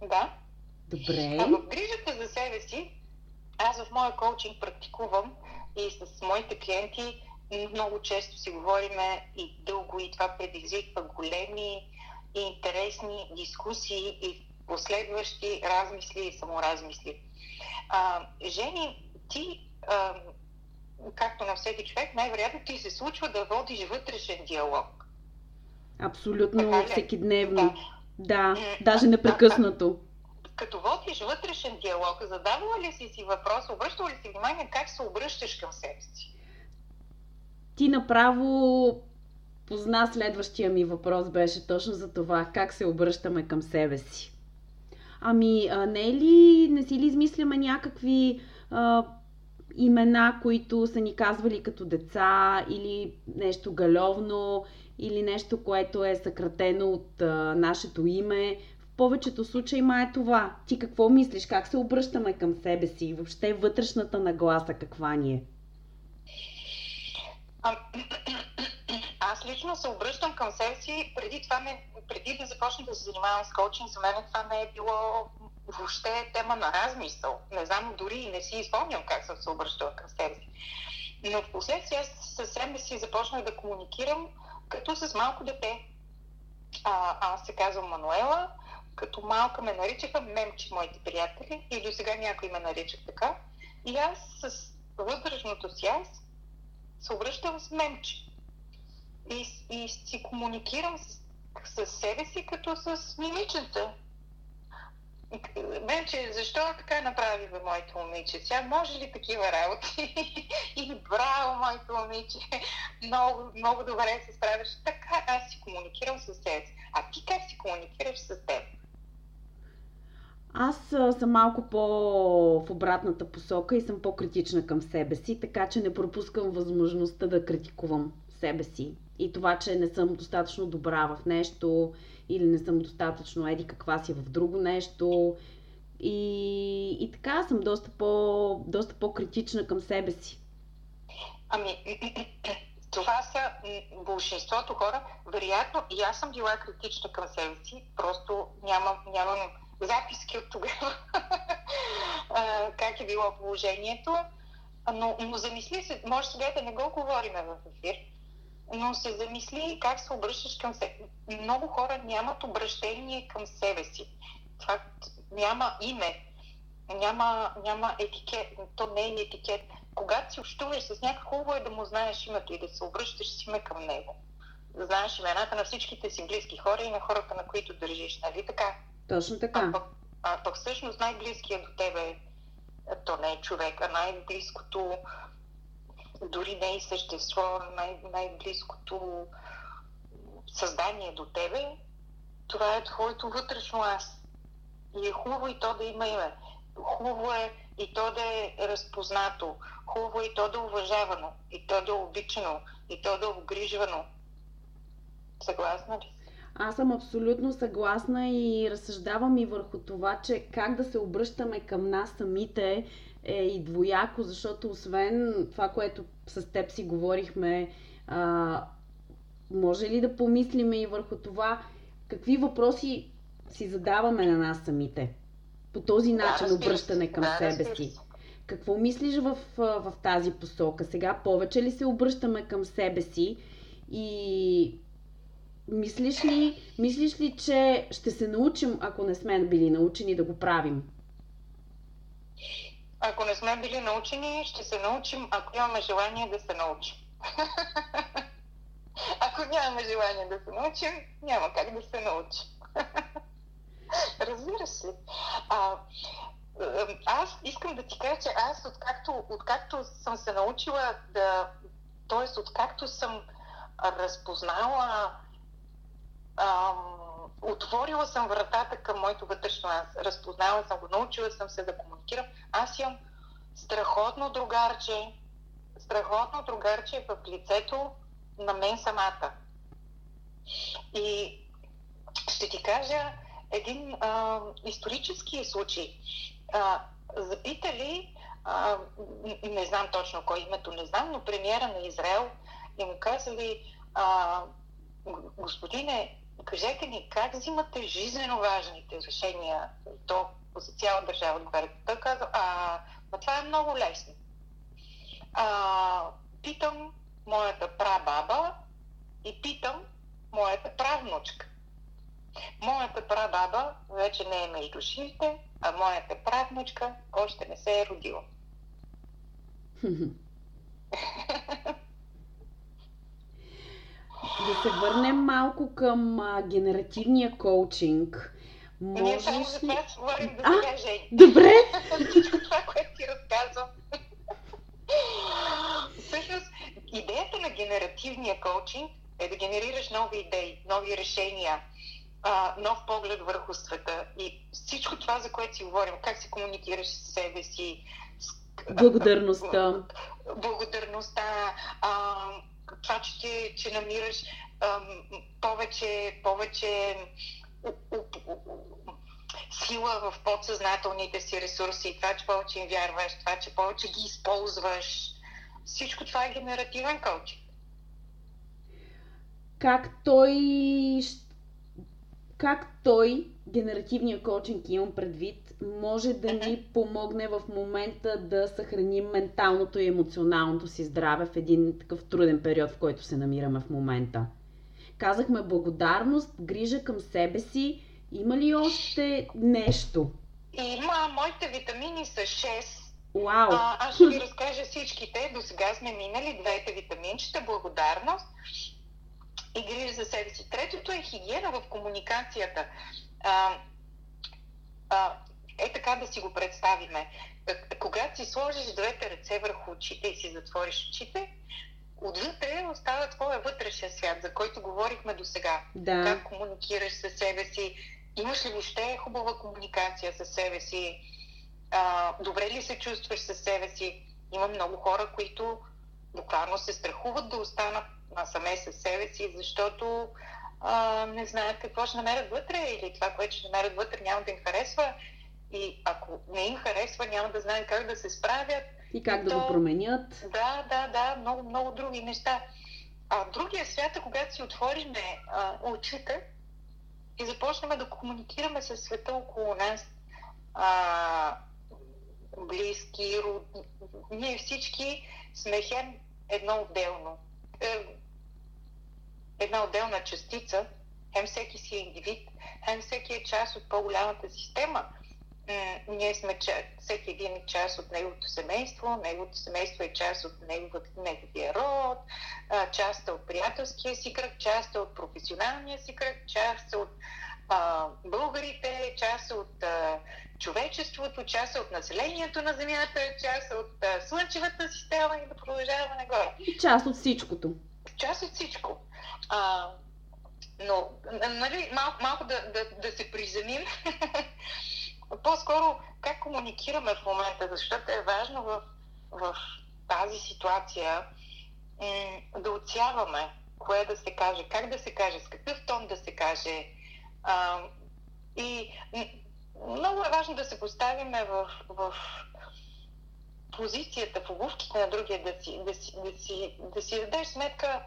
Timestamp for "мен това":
73.99-74.43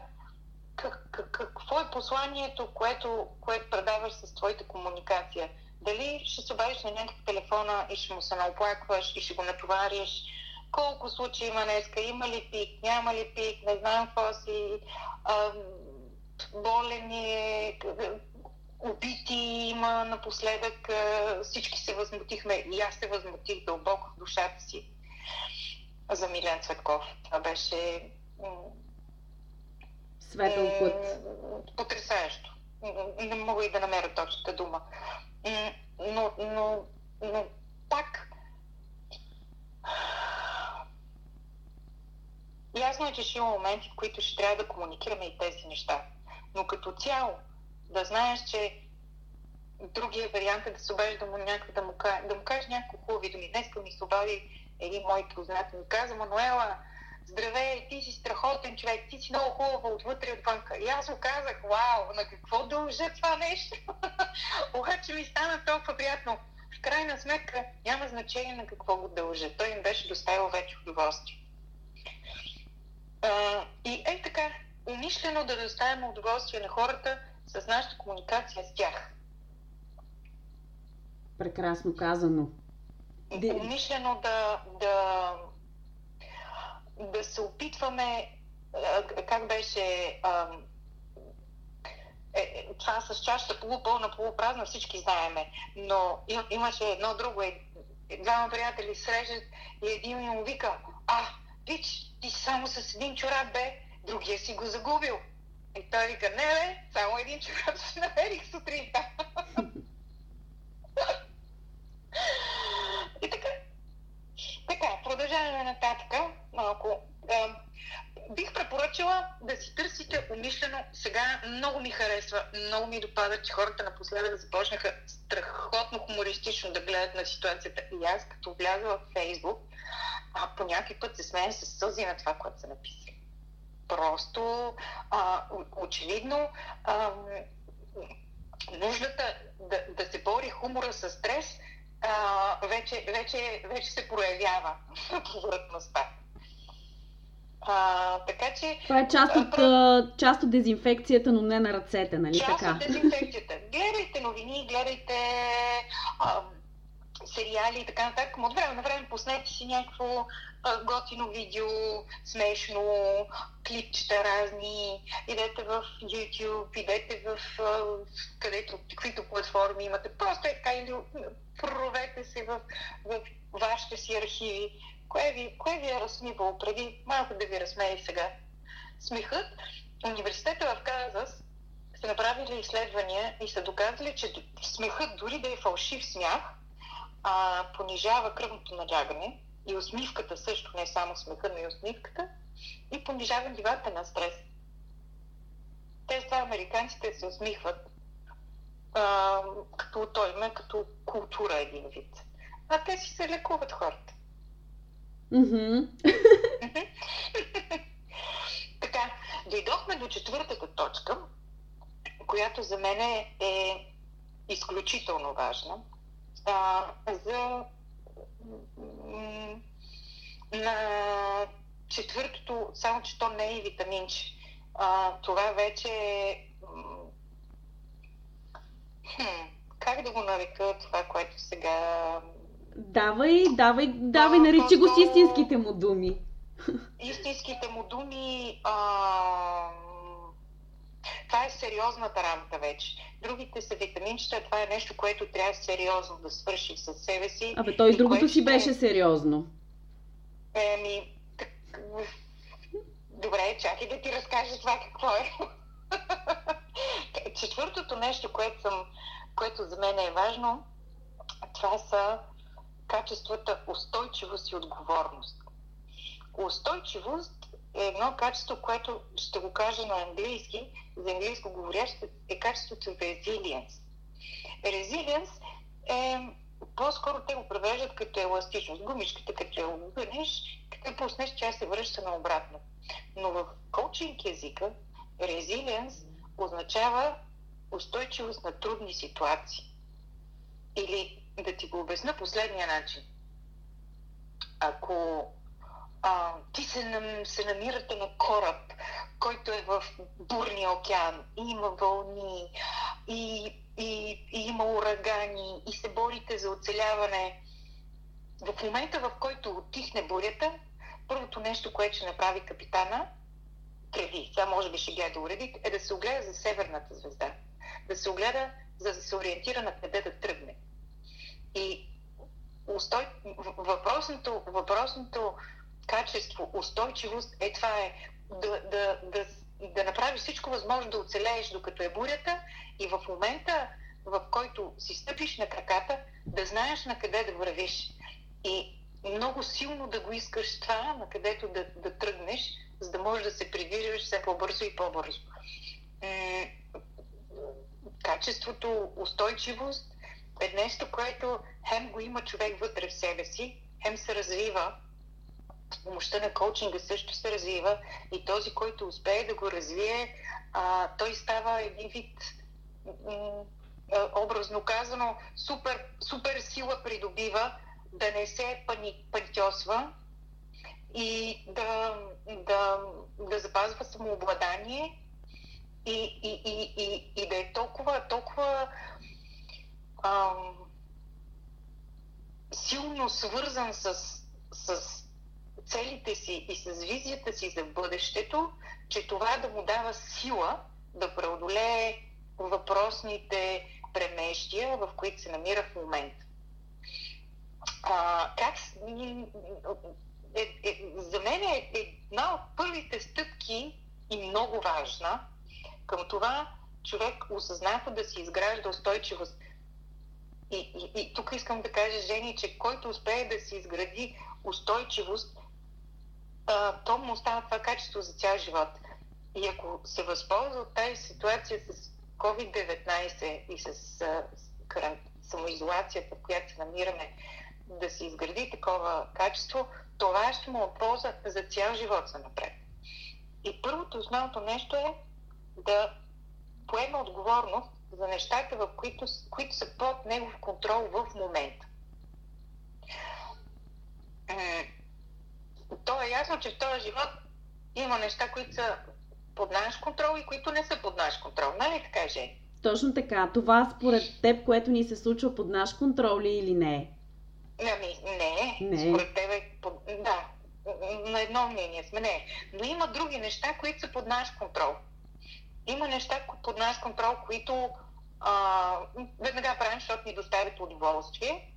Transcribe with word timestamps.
как, 0.75 1.07
как, 1.11 1.31
какво 1.31 1.79
е 1.79 1.91
посланието, 1.91 2.67
което, 2.73 3.27
което 3.41 3.69
предаваш 3.69 4.13
с 4.13 4.35
твоята 4.35 4.67
комуникация. 4.67 5.49
Дали 5.81 6.21
ще 6.25 6.41
се 6.41 6.53
обадиш 6.53 6.83
на 6.83 6.91
някакъв 6.91 7.25
телефона 7.25 7.87
и 7.89 7.95
ще 7.95 8.13
му 8.13 8.21
се 8.21 8.35
наоплакваш 8.35 9.15
и 9.15 9.21
ще 9.21 9.33
го 9.33 9.43
натовариш, 9.43 10.23
колко 10.71 11.09
случаи 11.09 11.47
има 11.47 11.63
днеска, 11.63 12.01
има 12.01 12.27
ли 12.27 12.49
пик, 12.51 12.83
няма 12.83 13.13
ли 13.13 13.31
пик, 13.35 13.65
не 13.65 13.75
знам 13.77 14.07
какво 14.07 14.33
си, 14.33 14.79
а, 15.23 15.51
болен 16.53 17.11
е, 17.11 17.79
убити 18.79 19.35
има 19.75 20.05
напоследък, 20.05 20.89
всички 21.43 21.79
се 21.79 21.95
възмутихме. 21.95 22.53
И 22.53 22.81
аз 22.81 22.95
се 22.95 23.07
възмутих 23.07 23.65
дълбоко 23.65 24.09
в 24.15 24.19
душата 24.19 24.63
си 24.63 24.89
за 26.11 26.27
Милен 26.27 26.59
Цветков. 26.61 27.03
Това 27.23 27.39
беше 27.39 28.11
светъл 30.19 30.79
път. 30.79 31.23
Потрясащо. 31.75 32.55
Не 33.19 33.35
мога 33.35 33.65
и 33.65 33.71
да 33.71 33.79
намеря 33.79 34.15
точната 34.15 34.55
дума. 34.55 34.81
Но, 35.99 36.31
но, 36.37 36.85
но 37.21 37.45
пак 37.89 38.29
Ясно 42.75 43.07
е, 43.07 43.13
че 43.13 43.23
ще 43.23 43.37
има 43.37 43.47
моменти, 43.49 43.89
в 43.93 43.95
които 43.95 44.21
ще 44.21 44.35
трябва 44.35 44.55
да 44.55 44.67
комуникираме 44.67 45.25
и 45.25 45.37
тези 45.37 45.67
неща. 45.67 46.05
Но 46.55 46.67
като 46.67 46.91
цяло, 46.91 47.33
да 47.89 48.05
знаеш, 48.05 48.39
че 48.49 48.81
другия 49.81 50.29
вариант 50.29 50.67
е 50.67 50.71
да 50.71 50.79
се 50.79 50.93
обадиш 50.93 51.19
да 51.19 51.25
му, 51.25 51.37
някак, 51.37 51.71
да 51.71 51.81
му, 51.81 51.93
да 52.27 52.35
му 52.35 52.43
кажеш 52.43 52.67
някакво 52.67 52.97
хубави 52.97 53.31
думи. 53.31 53.51
Днес 53.51 53.67
ми 53.83 53.91
се 53.91 54.03
обади 54.03 54.67
един 54.79 55.03
мой 55.03 55.27
познат 55.35 55.73
ми 55.73 55.79
каза, 55.89 56.15
Мануела, 56.15 56.77
здравей, 57.29 57.87
ти 57.89 58.01
си 58.01 58.11
страхотен 58.11 58.77
човек, 58.77 59.09
ти 59.09 59.17
си 59.19 59.31
много 59.31 59.49
хубава 59.49 59.89
отвътре 59.89 60.37
отвънка. 60.39 60.77
И 60.77 60.87
аз 60.87 61.09
му 61.09 61.17
казах, 61.19 61.61
вау, 61.63 62.15
на 62.15 62.29
какво 62.29 62.67
дължа 62.67 63.13
това 63.15 63.37
нещо? 63.37 63.77
Обаче 64.79 65.13
ми 65.13 65.25
стана 65.25 65.61
толкова 65.65 65.97
приятно. 65.97 66.37
В 66.77 66.81
крайна 66.81 67.17
сметка 67.17 67.65
няма 67.85 68.07
значение 68.07 68.55
на 68.55 68.67
какво 68.67 68.97
го 68.97 69.07
дължа. 69.07 69.57
Той 69.57 69.67
им 69.67 69.83
беше 69.83 70.07
доставил 70.07 70.49
вече 70.49 70.77
удоволствие. 70.81 71.39
А, 73.21 73.63
и 73.85 74.03
е 74.05 74.21
така, 74.23 74.41
умишлено 74.89 75.45
да 75.45 75.63
доставяме 75.63 76.07
удоволствие 76.07 76.59
на 76.59 76.67
хората 76.67 77.19
с 77.47 77.67
нашата 77.67 77.97
комуникация 77.97 78.63
с 78.63 78.73
тях. 78.73 79.13
Прекрасно 81.37 81.95
казано. 81.95 82.49
Умишлено 83.31 84.19
да, 84.23 84.63
да, 84.79 85.33
да 86.99 87.23
се 87.23 87.41
опитваме, 87.41 88.31
как 89.27 89.47
беше, 89.47 90.21
е, 92.33 92.67
това 92.79 93.01
с 93.01 93.23
чашата 93.23 93.59
полупълна, 93.59 94.11
полупразна, 94.15 94.65
всички 94.65 94.99
знаеме. 94.99 95.51
Но 95.75 96.19
имаше 96.49 96.85
едно 96.85 97.13
друго, 97.13 97.41
е, 97.41 97.59
двама 98.23 98.49
приятели 98.49 98.95
срещат 98.95 99.43
и 99.83 99.87
един 99.89 100.17
му 100.17 100.43
вика, 100.43 100.77
а, 101.07 101.25
виж, 101.67 102.11
ти 102.21 102.29
само 102.29 102.67
с 102.67 102.95
един 102.95 103.15
чорап 103.15 103.53
бе, 103.53 103.79
другия 104.07 104.39
си 104.39 104.53
го 104.55 104.65
загубил. 104.65 105.19
И 105.77 105.89
той 105.89 106.07
вика, 106.07 106.29
не 106.29 106.35
бе, 106.35 106.77
само 106.93 107.17
един 107.17 107.39
чорап 107.39 107.77
си 107.77 107.99
намерих 107.99 108.51
сутринта. 108.51 109.05
и 113.21 113.29
така. 113.29 113.47
Така, 114.67 114.87
продължаваме 115.03 115.63
нататък 115.63 116.13
малко. 116.53 117.01
Е, 117.29 117.53
бих 118.31 118.53
препоръчала 118.53 119.27
да 119.41 119.57
си 119.57 119.75
търсите 119.75 120.27
умишлено. 120.33 120.83
Сега 120.93 121.41
много 121.47 121.79
ми 121.79 121.91
харесва, 121.91 122.45
много 122.53 122.87
ми 122.87 122.99
допада, 122.99 123.41
че 123.41 123.53
хората 123.53 123.83
напоследък 123.83 124.35
започнаха 124.35 124.95
страхотно 125.07 125.99
хумористично 125.99 126.73
да 126.73 126.81
гледат 126.81 127.15
на 127.15 127.25
ситуацията. 127.25 127.81
И 128.01 128.05
аз, 128.05 128.27
като 128.29 128.53
вляза 128.53 128.87
в 128.87 128.99
Фейсбук, 129.13 129.59
а 130.33 130.55
по 130.57 130.63
някакъв 130.63 130.99
път 130.99 131.15
се 131.15 131.23
смея 131.23 131.53
с 131.53 131.65
сълзи 131.65 132.05
на 132.05 132.17
това, 132.17 132.33
което 132.33 132.59
са 132.59 132.67
написали. 132.67 133.15
Просто, 133.87 134.73
а, 135.09 135.45
очевидно, 135.75 136.49
а, 136.83 137.11
нуждата 138.71 139.37
да, 139.59 139.85
да 139.97 140.11
се 140.11 140.23
бори 140.23 140.49
хумора 140.49 140.93
с 140.93 141.09
стрес 141.09 141.59
а, 142.01 142.67
вече, 142.67 143.05
вече, 143.07 143.63
вече 143.65 143.91
се 143.91 144.07
проявява 144.07 144.75
повърхността. 145.31 146.09
А, 147.61 148.19
така 148.19 148.45
че... 148.59 148.79
Това 148.83 148.99
е 148.99 149.07
част 149.07 149.35
от, 149.35 149.59
а, 149.59 150.11
част 150.17 150.43
от 150.43 150.49
дезинфекцията, 150.49 151.31
но 151.31 151.41
не 151.41 151.59
на 151.59 151.73
ръцете, 151.73 152.17
нали 152.17 152.39
част 152.39 152.59
така? 152.59 152.65
Част 152.65 152.81
от 152.81 152.87
дезинфекцията. 152.87 153.53
Гледайте 153.71 154.21
новини, 154.21 154.67
гледайте 154.69 155.13
а, 156.19 156.41
сериали 157.25 157.79
и 157.79 157.85
така 157.85 158.05
нататък. 158.05 158.37
От 158.37 158.55
време 158.55 158.73
на 158.73 158.81
време 158.81 159.07
пуснете 159.09 159.49
си 159.49 159.65
някакво 159.65 160.25
а, 160.63 160.83
готино 160.83 161.29
видео, 161.29 161.67
смешно, 162.25 162.83
клипчета 163.67 164.23
разни, 164.23 165.01
идете 165.27 165.63
в 165.63 165.83
YouTube, 166.03 166.77
идете 166.77 167.23
в 167.25 167.61
а, 167.61 167.79
където, 168.39 168.79
каквито 168.89 169.23
платформи 169.29 169.83
имате. 169.83 170.09
Просто 170.17 170.47
е 170.47 170.53
така 170.53 170.73
или 170.73 170.93
проровете 171.57 172.23
се 172.23 172.43
в, 172.43 172.59
в 173.05 173.19
вашите 173.53 173.97
си 173.97 174.15
архиви. 174.15 174.71
Кое 175.09 175.31
ви, 175.31 175.57
кое 175.57 175.79
ви 175.79 175.87
е 175.87 175.99
разсмивало 175.99 176.57
преди? 176.57 177.01
Малко 177.05 177.33
да 177.33 177.45
ви 177.45 177.59
разсмее 177.59 177.97
сега. 178.05 178.31
Смехът. 178.99 179.45
Университета 180.05 180.75
в 180.75 180.83
Казас 180.83 181.43
са 182.01 182.07
направили 182.07 182.59
изследвания 182.59 183.37
и 183.43 183.47
са 183.47 183.63
доказали, 183.63 184.15
че 184.15 184.33
смехът, 184.61 185.17
дори 185.17 185.41
да 185.41 185.53
е 185.53 185.57
фалшив 185.57 186.05
смях, 186.05 186.41
а, 187.23 187.65
понижава 187.77 188.35
кръвното 188.35 188.75
налягане 188.75 189.39
и 189.67 189.75
усмивката 189.75 190.37
също, 190.37 190.71
не 190.75 190.87
само 190.87 191.15
смеха, 191.15 191.49
но 191.49 191.57
и 191.57 191.67
усмивката, 191.67 192.27
и 192.91 193.03
понижава 193.03 193.49
нивата 193.49 193.91
на 193.91 194.05
стрес. 194.05 194.33
Те 196.07 196.21
това 196.21 196.37
американците 196.37 197.13
се 197.13 197.25
усмихват 197.25 197.87
а, 198.93 199.41
като 199.77 200.07
той 200.13 200.53
като 200.53 200.85
култура 201.05 201.55
един 201.55 201.89
вид. 201.89 202.23
А 202.69 202.83
те 202.83 202.97
си 202.97 203.09
се 203.09 203.29
лекуват 203.29 203.71
хората. 203.71 204.13
Mm-hmm. 205.33 205.87
така, 208.81 209.11
дойдохме 209.49 209.95
до 209.95 210.07
четвъртата 210.07 210.67
точка, 210.67 211.17
която 212.27 212.63
за 212.63 212.77
мен 212.77 213.25
е 213.39 213.85
изключително 214.49 215.33
важна. 215.33 215.77
А, 216.45 216.85
за 217.25 217.65
на 220.53 220.75
четвъртото, 221.87 222.69
само 222.73 223.01
че 223.01 223.19
то 223.19 223.29
не 223.29 223.57
е 223.57 223.61
витаминче. 223.61 224.35
А, 224.73 225.17
това 225.21 225.51
вече 225.51 225.89
е 225.89 226.49
Хм, 229.15 229.47
как 229.79 230.01
да 230.01 230.11
го 230.11 230.23
нарека 230.23 230.77
това, 230.81 231.03
което 231.03 231.39
сега... 231.39 232.21
Давай, 232.75 233.45
давай, 233.51 233.87
давай, 233.87 234.39
наричи 234.39 234.77
го 234.77 234.87
с 234.87 235.01
истинските 235.01 235.57
му 235.57 235.73
думи. 235.73 236.17
Истинските 236.99 237.67
му 237.67 237.83
думи... 237.83 238.59
А... 238.63 239.69
това 241.27 241.45
е 241.45 241.49
сериозната 241.49 242.23
работа 242.23 242.59
вече. 242.59 242.95
Другите 243.21 243.61
са 243.61 243.75
витаминчета, 243.75 244.43
това 244.45 244.63
е 244.63 244.65
нещо, 244.65 244.97
което 244.97 245.31
трябва 245.31 245.53
сериозно 245.53 246.17
да 246.17 246.29
свърши 246.29 246.77
със 246.77 246.97
себе 246.97 247.29
си. 247.29 247.53
Абе, 247.57 247.77
той 247.77 247.89
и 247.89 247.97
другото 247.97 248.29
си 248.29 248.45
беше 248.45 248.73
сериозно. 248.73 249.47
Еми, 250.53 251.13
так... 251.37 251.49
добре, 253.09 253.57
чакай 253.59 253.89
да 253.89 254.01
ти 254.01 254.11
разкажа 254.11 254.59
това 254.59 254.79
какво 254.79 255.07
е. 255.07 255.31
Четвъртото 257.35 257.95
нещо, 257.95 258.33
което, 258.33 258.61
съм, 258.61 258.85
което 259.35 259.63
за 259.63 259.77
мен 259.77 259.99
е 259.99 260.11
важно, 260.11 260.63
това 261.53 261.77
са 261.77 262.19
качествата 262.89 263.59
устойчивост 263.67 264.51
и 264.51 264.55
отговорност. 264.55 265.37
Устойчивост 266.37 267.47
е 267.73 267.87
едно 267.87 268.15
качество, 268.17 268.57
което 268.61 269.01
ще 269.17 269.39
го 269.39 269.53
кажа 269.53 269.85
на 269.85 270.01
английски, 270.01 270.71
за 270.97 271.11
английско 271.11 271.49
говорящите, 271.49 272.09
е 272.29 272.39
качеството 272.39 272.89
resilience. 272.89 273.81
Resilience 274.63 275.29
е 275.89 276.29
по-скоро 276.75 277.21
те 277.27 277.35
го 277.35 277.47
превеждат 277.47 277.95
като 277.95 278.19
еластичност. 278.19 278.83
Гумичката, 278.83 279.33
като 279.33 279.59
я 279.59 279.67
обгънеш, 279.67 280.43
като 280.69 280.89
я 280.89 280.97
пуснеш, 280.97 281.35
тя 281.35 281.51
се 281.51 281.67
връща 281.67 282.01
наобратно. 282.01 282.59
Но 283.15 283.31
в 283.31 283.45
коучинг 283.71 284.25
езика 284.25 284.71
resilience 285.19 286.05
означава 286.37 287.15
устойчивост 287.71 288.43
на 288.43 288.51
трудни 288.51 288.93
ситуации. 288.93 289.73
Или 290.75 291.18
да 291.43 291.57
ти 291.57 291.67
го 291.67 291.79
обясна 291.79 292.17
последния 292.17 292.67
начин. 292.67 293.03
Ако 294.59 295.27
а, 296.01 296.33
ти 296.53 296.63
се, 296.63 296.81
се 297.25 297.45
намирате 297.45 297.95
на 297.95 298.09
кораб, 298.17 298.73
който 299.19 299.51
е 299.51 299.61
в 299.61 299.83
бурния 300.19 300.71
океан, 300.71 301.25
и 301.37 301.41
има 301.51 301.69
вълни, 301.69 302.51
и, 303.07 303.53
и, 303.77 304.19
и 304.31 304.47
има 304.47 304.65
урагани, 304.65 305.63
и 305.67 305.73
се 305.73 305.89
борите 305.89 306.37
за 306.37 306.49
оцеляване. 306.49 307.41
В 308.41 308.63
момента, 308.63 308.99
в 308.99 309.11
който 309.19 309.49
отихне 309.49 310.07
бурята, 310.07 310.51
първото 311.07 311.39
нещо, 311.39 311.73
което 311.73 311.97
ще 311.97 312.05
направи 312.05 312.45
капитана, 312.45 313.07
преди, 313.91 314.31
това 314.35 314.45
може 314.45 314.71
би 314.71 314.77
ще 314.77 314.93
гледа 314.93 315.19
уреди, 315.19 315.55
е 315.63 315.69
да 315.69 315.79
се 315.79 315.93
огледа 315.93 316.23
за 316.23 316.33
северната 316.33 316.95
звезда. 316.95 317.33
Да 317.87 317.95
се 317.95 318.09
огледа, 318.09 318.51
за 318.79 318.93
да 318.93 319.01
се 319.01 319.15
ориентира 319.15 319.61
на 319.61 319.75
къде 319.81 320.01
да 320.01 320.19
тръгне. 320.19 320.55
И 321.55 321.89
устой... 322.67 323.07
въпросното, 323.57 324.41
въпросното 324.47 325.33
качество, 325.87 326.51
устойчивост 326.53 327.35
е 327.39 327.53
това 327.53 327.79
е 327.79 327.93
да, 328.29 328.61
да, 328.71 328.99
да, 329.03 329.25
да 329.73 329.83
направиш 329.83 330.21
всичко 330.21 330.49
възможно 330.49 330.91
да 330.91 330.97
оцелееш 330.97 331.49
докато 331.49 331.83
е 331.83 331.93
бурята 331.93 332.41
и 332.79 332.87
в 332.87 333.01
момента, 333.09 333.67
в 334.05 334.25
който 334.31 334.73
си 334.77 334.95
стъпиш 334.95 335.37
на 335.37 335.49
краката, 335.49 335.99
да 336.25 336.45
знаеш 336.45 336.85
на 336.85 336.99
къде 336.99 337.23
да 337.23 337.31
вървиш. 337.31 337.89
И 338.43 338.79
много 339.03 339.43
силно 339.43 339.87
да 339.87 339.99
го 339.99 340.11
искаш 340.11 340.59
това, 340.59 340.93
на 340.93 341.09
където 341.09 341.47
да, 341.47 341.65
да 341.75 341.97
тръгнеш, 341.97 342.41
за 342.79 342.91
да 342.91 342.99
можеш 342.99 343.23
да 343.23 343.31
се 343.31 343.51
придвижваш 343.51 344.01
все 344.01 344.21
по-бързо 344.21 344.63
и 344.63 344.75
по-бързо. 344.75 345.19
Качеството 348.03 348.91
устойчивост 348.95 349.88
е 350.39 350.53
нещо, 350.53 350.91
което 350.91 351.39
хем 351.69 351.91
го 351.91 351.99
има 351.99 352.25
човек 352.25 352.59
вътре 352.59 352.87
в 352.89 352.93
себе 352.93 353.25
си, 353.25 353.61
хем 353.83 353.97
се 353.97 354.15
развива. 354.15 354.75
С 355.73 355.83
помощта 355.83 356.19
на 356.19 356.33
коучинга 356.33 356.79
също 356.79 357.13
се 357.13 357.31
развива 357.31 357.79
и 358.11 358.25
този, 358.25 358.53
който 358.53 358.87
успее 358.87 359.23
да 359.23 359.35
го 359.35 359.51
развие, 359.51 360.15
а, 360.53 360.89
той 360.97 361.13
става 361.13 361.61
един 361.61 361.89
вид, 361.89 362.17
м- 363.05 363.43
образно 364.15 364.61
казано, 364.61 365.17
супер, 365.35 365.85
супер 366.01 366.39
сила 366.39 366.81
придобива 366.83 367.55
да 367.93 368.11
не 368.11 368.27
се 368.27 368.63
пани, 368.67 369.05
и 370.93 371.39
да, 371.47 371.99
да, 372.27 372.79
да 373.19 373.39
запазва 373.39 373.85
самообладание 373.85 374.99
и, 375.85 376.19
и, 376.23 376.41
и, 376.45 376.73
и, 376.83 377.11
и 377.15 377.29
да 377.29 377.35
е 377.35 377.53
толкова, 377.53 378.07
толкова 378.09 378.69
ам, 380.03 380.55
силно 382.51 383.09
свързан 383.09 383.73
с, 383.73 383.93
с 384.51 384.99
целите 385.65 386.15
си 386.15 386.45
и 386.49 386.55
с 386.55 386.83
визията 386.83 387.33
си 387.33 387.49
за 387.49 387.63
бъдещето, 387.63 388.51
че 388.89 389.07
това 389.07 389.37
да 389.37 389.49
му 389.49 389.63
дава 389.63 389.93
сила 389.93 390.59
да 390.93 391.15
преодолее 391.15 391.97
въпросните 392.37 393.67
премеждия, 393.93 394.77
в 394.77 394.89
които 394.95 395.21
се 395.21 395.31
намира 395.31 395.63
в 395.63 395.75
момента. 395.75 396.25
А, 397.83 398.31
как, 398.35 398.55
е, 400.35 400.59
е, 400.63 400.91
за 400.97 401.19
мен 401.19 401.43
е 401.43 401.69
една 401.73 402.33
от 402.33 402.41
първите 402.57 402.99
стъпки 402.99 403.75
и 404.09 404.29
много 404.29 404.61
важна 404.61 405.27
към 405.87 406.07
това 406.09 406.51
човек 406.83 407.25
осъзнава 407.29 407.91
да 407.91 408.03
си 408.03 408.21
изгражда 408.21 408.69
устойчивост. 408.69 409.37
И, 410.51 410.57
и, 410.57 411.01
и 411.01 411.13
тук 411.13 411.31
искам 411.35 411.61
да 411.61 411.71
кажа, 411.71 412.01
Жени, 412.01 412.35
че 412.35 412.57
който 412.57 412.89
успее 412.89 413.29
да 413.29 413.39
си 413.39 413.55
изгради 413.55 414.17
устойчивост, 414.43 415.37
а, 416.47 416.83
то 416.83 416.97
му 416.97 417.13
остава 417.13 417.41
това 417.41 417.59
качество 417.59 418.01
за 418.01 418.13
цял 418.13 418.37
живот. 418.37 418.69
И 419.35 419.47
ако 419.47 419.81
се 419.83 420.03
възползва 420.03 420.61
от 420.61 420.73
тази 420.73 420.95
ситуация 420.95 421.59
с 421.69 421.91
COVID-19 422.17 423.45
и 423.49 423.59
с 423.59 424.01
а, 424.01 424.23
самоизолацията, 425.21 426.15
в 426.15 426.23
която 426.23 426.53
се 426.53 426.59
намираме, 426.59 427.13
да 427.67 427.89
се 427.89 428.05
изгради 428.05 428.49
такова 428.49 429.07
качество, 429.13 429.67
това 429.97 430.33
ще 430.33 430.49
му 430.51 430.63
е 430.63 430.79
полза 430.79 431.13
за 431.25 431.43
цял 431.43 431.75
живот 431.75 432.07
за 432.07 432.19
напред. 432.19 432.53
И 433.43 433.61
първото 433.61 433.97
основното 433.97 434.39
нещо 434.39 434.75
е 434.75 434.93
да 435.57 435.93
поеме 436.67 436.97
отговорност 436.97 437.69
за 437.91 438.07
нещата, 438.07 438.57
в 438.57 438.69
които, 438.75 439.05
които 439.29 439.55
са 439.55 439.77
под 439.77 440.05
негов 440.05 440.35
контрол 440.41 440.87
в 440.91 441.15
момента 441.15 441.65
то 445.85 446.01
е 446.01 446.09
ясно, 446.09 446.39
че 446.39 446.49
в 446.49 446.57
този 446.57 446.81
живот 446.81 447.09
има 447.75 447.99
неща, 447.99 448.31
които 448.31 448.53
са 448.53 448.75
под 449.35 449.51
наш 449.51 449.77
контрол 449.77 450.17
и 450.17 450.25
които 450.25 450.51
не 450.51 450.63
са 450.63 450.79
под 450.81 450.97
наш 450.97 451.17
контрол. 451.17 451.49
Нали 451.59 451.83
така, 451.83 452.07
же? 452.07 452.35
Точно 452.63 452.93
така. 452.93 453.29
Това 453.33 453.73
според 453.77 454.03
теб, 454.21 454.45
което 454.45 454.71
ни 454.71 454.83
се 454.83 454.95
случва 454.95 455.35
под 455.35 455.49
наш 455.49 455.73
контрол 455.73 456.19
ли 456.19 456.29
или 456.29 456.53
не? 456.53 456.91
Ами, 457.59 458.17
не. 458.17 458.57
не. 458.61 458.77
Според 458.77 459.15
теб 459.15 459.31
е 459.31 459.51
под... 459.61 459.73
Да. 459.85 460.25
На 461.05 461.21
едно 461.21 461.47
мнение 461.47 461.83
сме. 461.83 461.99
Не. 461.99 462.25
Но 462.53 462.63
има 462.63 462.87
други 462.87 463.17
неща, 463.17 463.57
които 463.59 463.79
са 463.79 463.91
под 463.91 464.07
наш 464.07 464.31
контрол. 464.31 464.75
Има 465.69 465.87
неща 465.87 466.15
под 466.43 466.57
наш 466.57 466.77
контрол, 466.77 467.15
които 467.25 467.69
а, 468.19 468.77
веднага 469.19 469.55
правим, 469.59 469.79
защото 469.79 470.07
ни 470.07 470.15
доставят 470.15 470.59
удоволствие. 470.59 471.53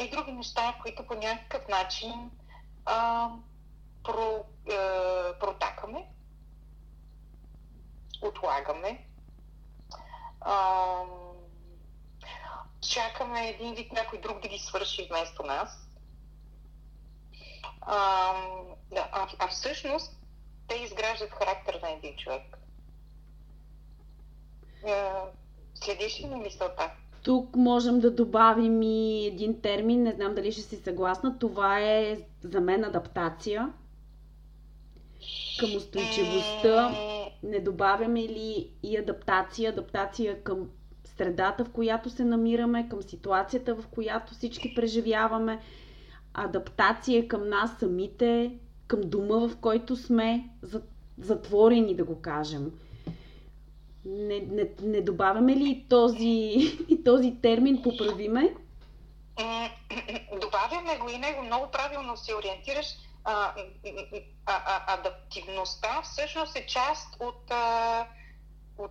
И 0.00 0.10
други 0.10 0.32
неща, 0.32 0.74
които 0.82 1.06
по 1.06 1.14
някакъв 1.14 1.68
начин 1.68 2.30
а, 2.84 3.28
про, 4.04 4.44
а, 4.70 5.38
протакаме, 5.40 6.06
отлагаме, 8.22 9.06
а, 10.40 10.94
чакаме 12.90 13.48
един 13.48 13.74
вид 13.74 13.92
някой 13.92 14.20
друг 14.20 14.40
да 14.40 14.48
ги 14.48 14.58
свърши 14.58 15.08
вместо 15.10 15.42
нас. 15.42 15.88
А, 17.80 17.96
а, 18.96 19.28
а 19.38 19.48
всъщност 19.48 20.16
те 20.68 20.74
изграждат 20.74 21.30
характер 21.30 21.78
на 21.82 21.90
един 21.90 22.16
човек. 22.16 22.58
Следиш 25.74 26.20
ли 26.20 26.26
ми 26.26 26.36
мисълта? 26.36 26.90
Тук 27.24 27.56
можем 27.56 28.00
да 28.00 28.10
добавим 28.10 28.82
и 28.82 29.26
един 29.26 29.60
термин, 29.60 30.02
не 30.02 30.12
знам 30.12 30.34
дали 30.34 30.52
ще 30.52 30.62
си 30.62 30.76
съгласна. 30.76 31.38
Това 31.38 31.80
е 31.80 32.18
за 32.42 32.60
мен 32.60 32.84
адаптация 32.84 33.72
към 35.60 35.76
устойчивостта. 35.76 36.94
Не 37.42 37.60
добавяме 37.60 38.20
ли 38.20 38.70
и 38.82 38.96
адаптация, 38.96 39.70
адаптация 39.70 40.42
към 40.42 40.68
средата, 41.04 41.64
в 41.64 41.70
която 41.70 42.10
се 42.10 42.24
намираме, 42.24 42.88
към 42.88 43.02
ситуацията, 43.02 43.74
в 43.74 43.86
която 43.86 44.34
всички 44.34 44.74
преживяваме, 44.74 45.60
адаптация 46.34 47.28
към 47.28 47.48
нас 47.48 47.78
самите, 47.78 48.58
към 48.86 49.00
дома, 49.00 49.48
в 49.48 49.56
който 49.60 49.96
сме 49.96 50.48
затворени, 51.18 51.96
да 51.96 52.04
го 52.04 52.20
кажем. 52.20 52.72
Не, 54.04 54.40
не, 54.40 54.68
не 54.82 55.00
добавяме 55.00 55.56
ли 55.56 55.86
този, 55.88 56.56
този 57.04 57.36
термин, 57.42 57.82
поправиме? 57.82 58.54
Добавяме 60.40 60.98
го 60.98 61.08
и 61.08 61.18
него. 61.18 61.42
Много 61.42 61.70
правилно 61.70 62.16
се 62.16 62.34
ориентираш. 62.34 62.86
А, 63.24 63.54
а, 64.46 64.62
а, 64.66 64.94
адаптивността 64.94 66.02
всъщност 66.02 66.56
е 66.56 66.66
част 66.66 67.16
от, 67.20 67.50
а, 67.50 68.06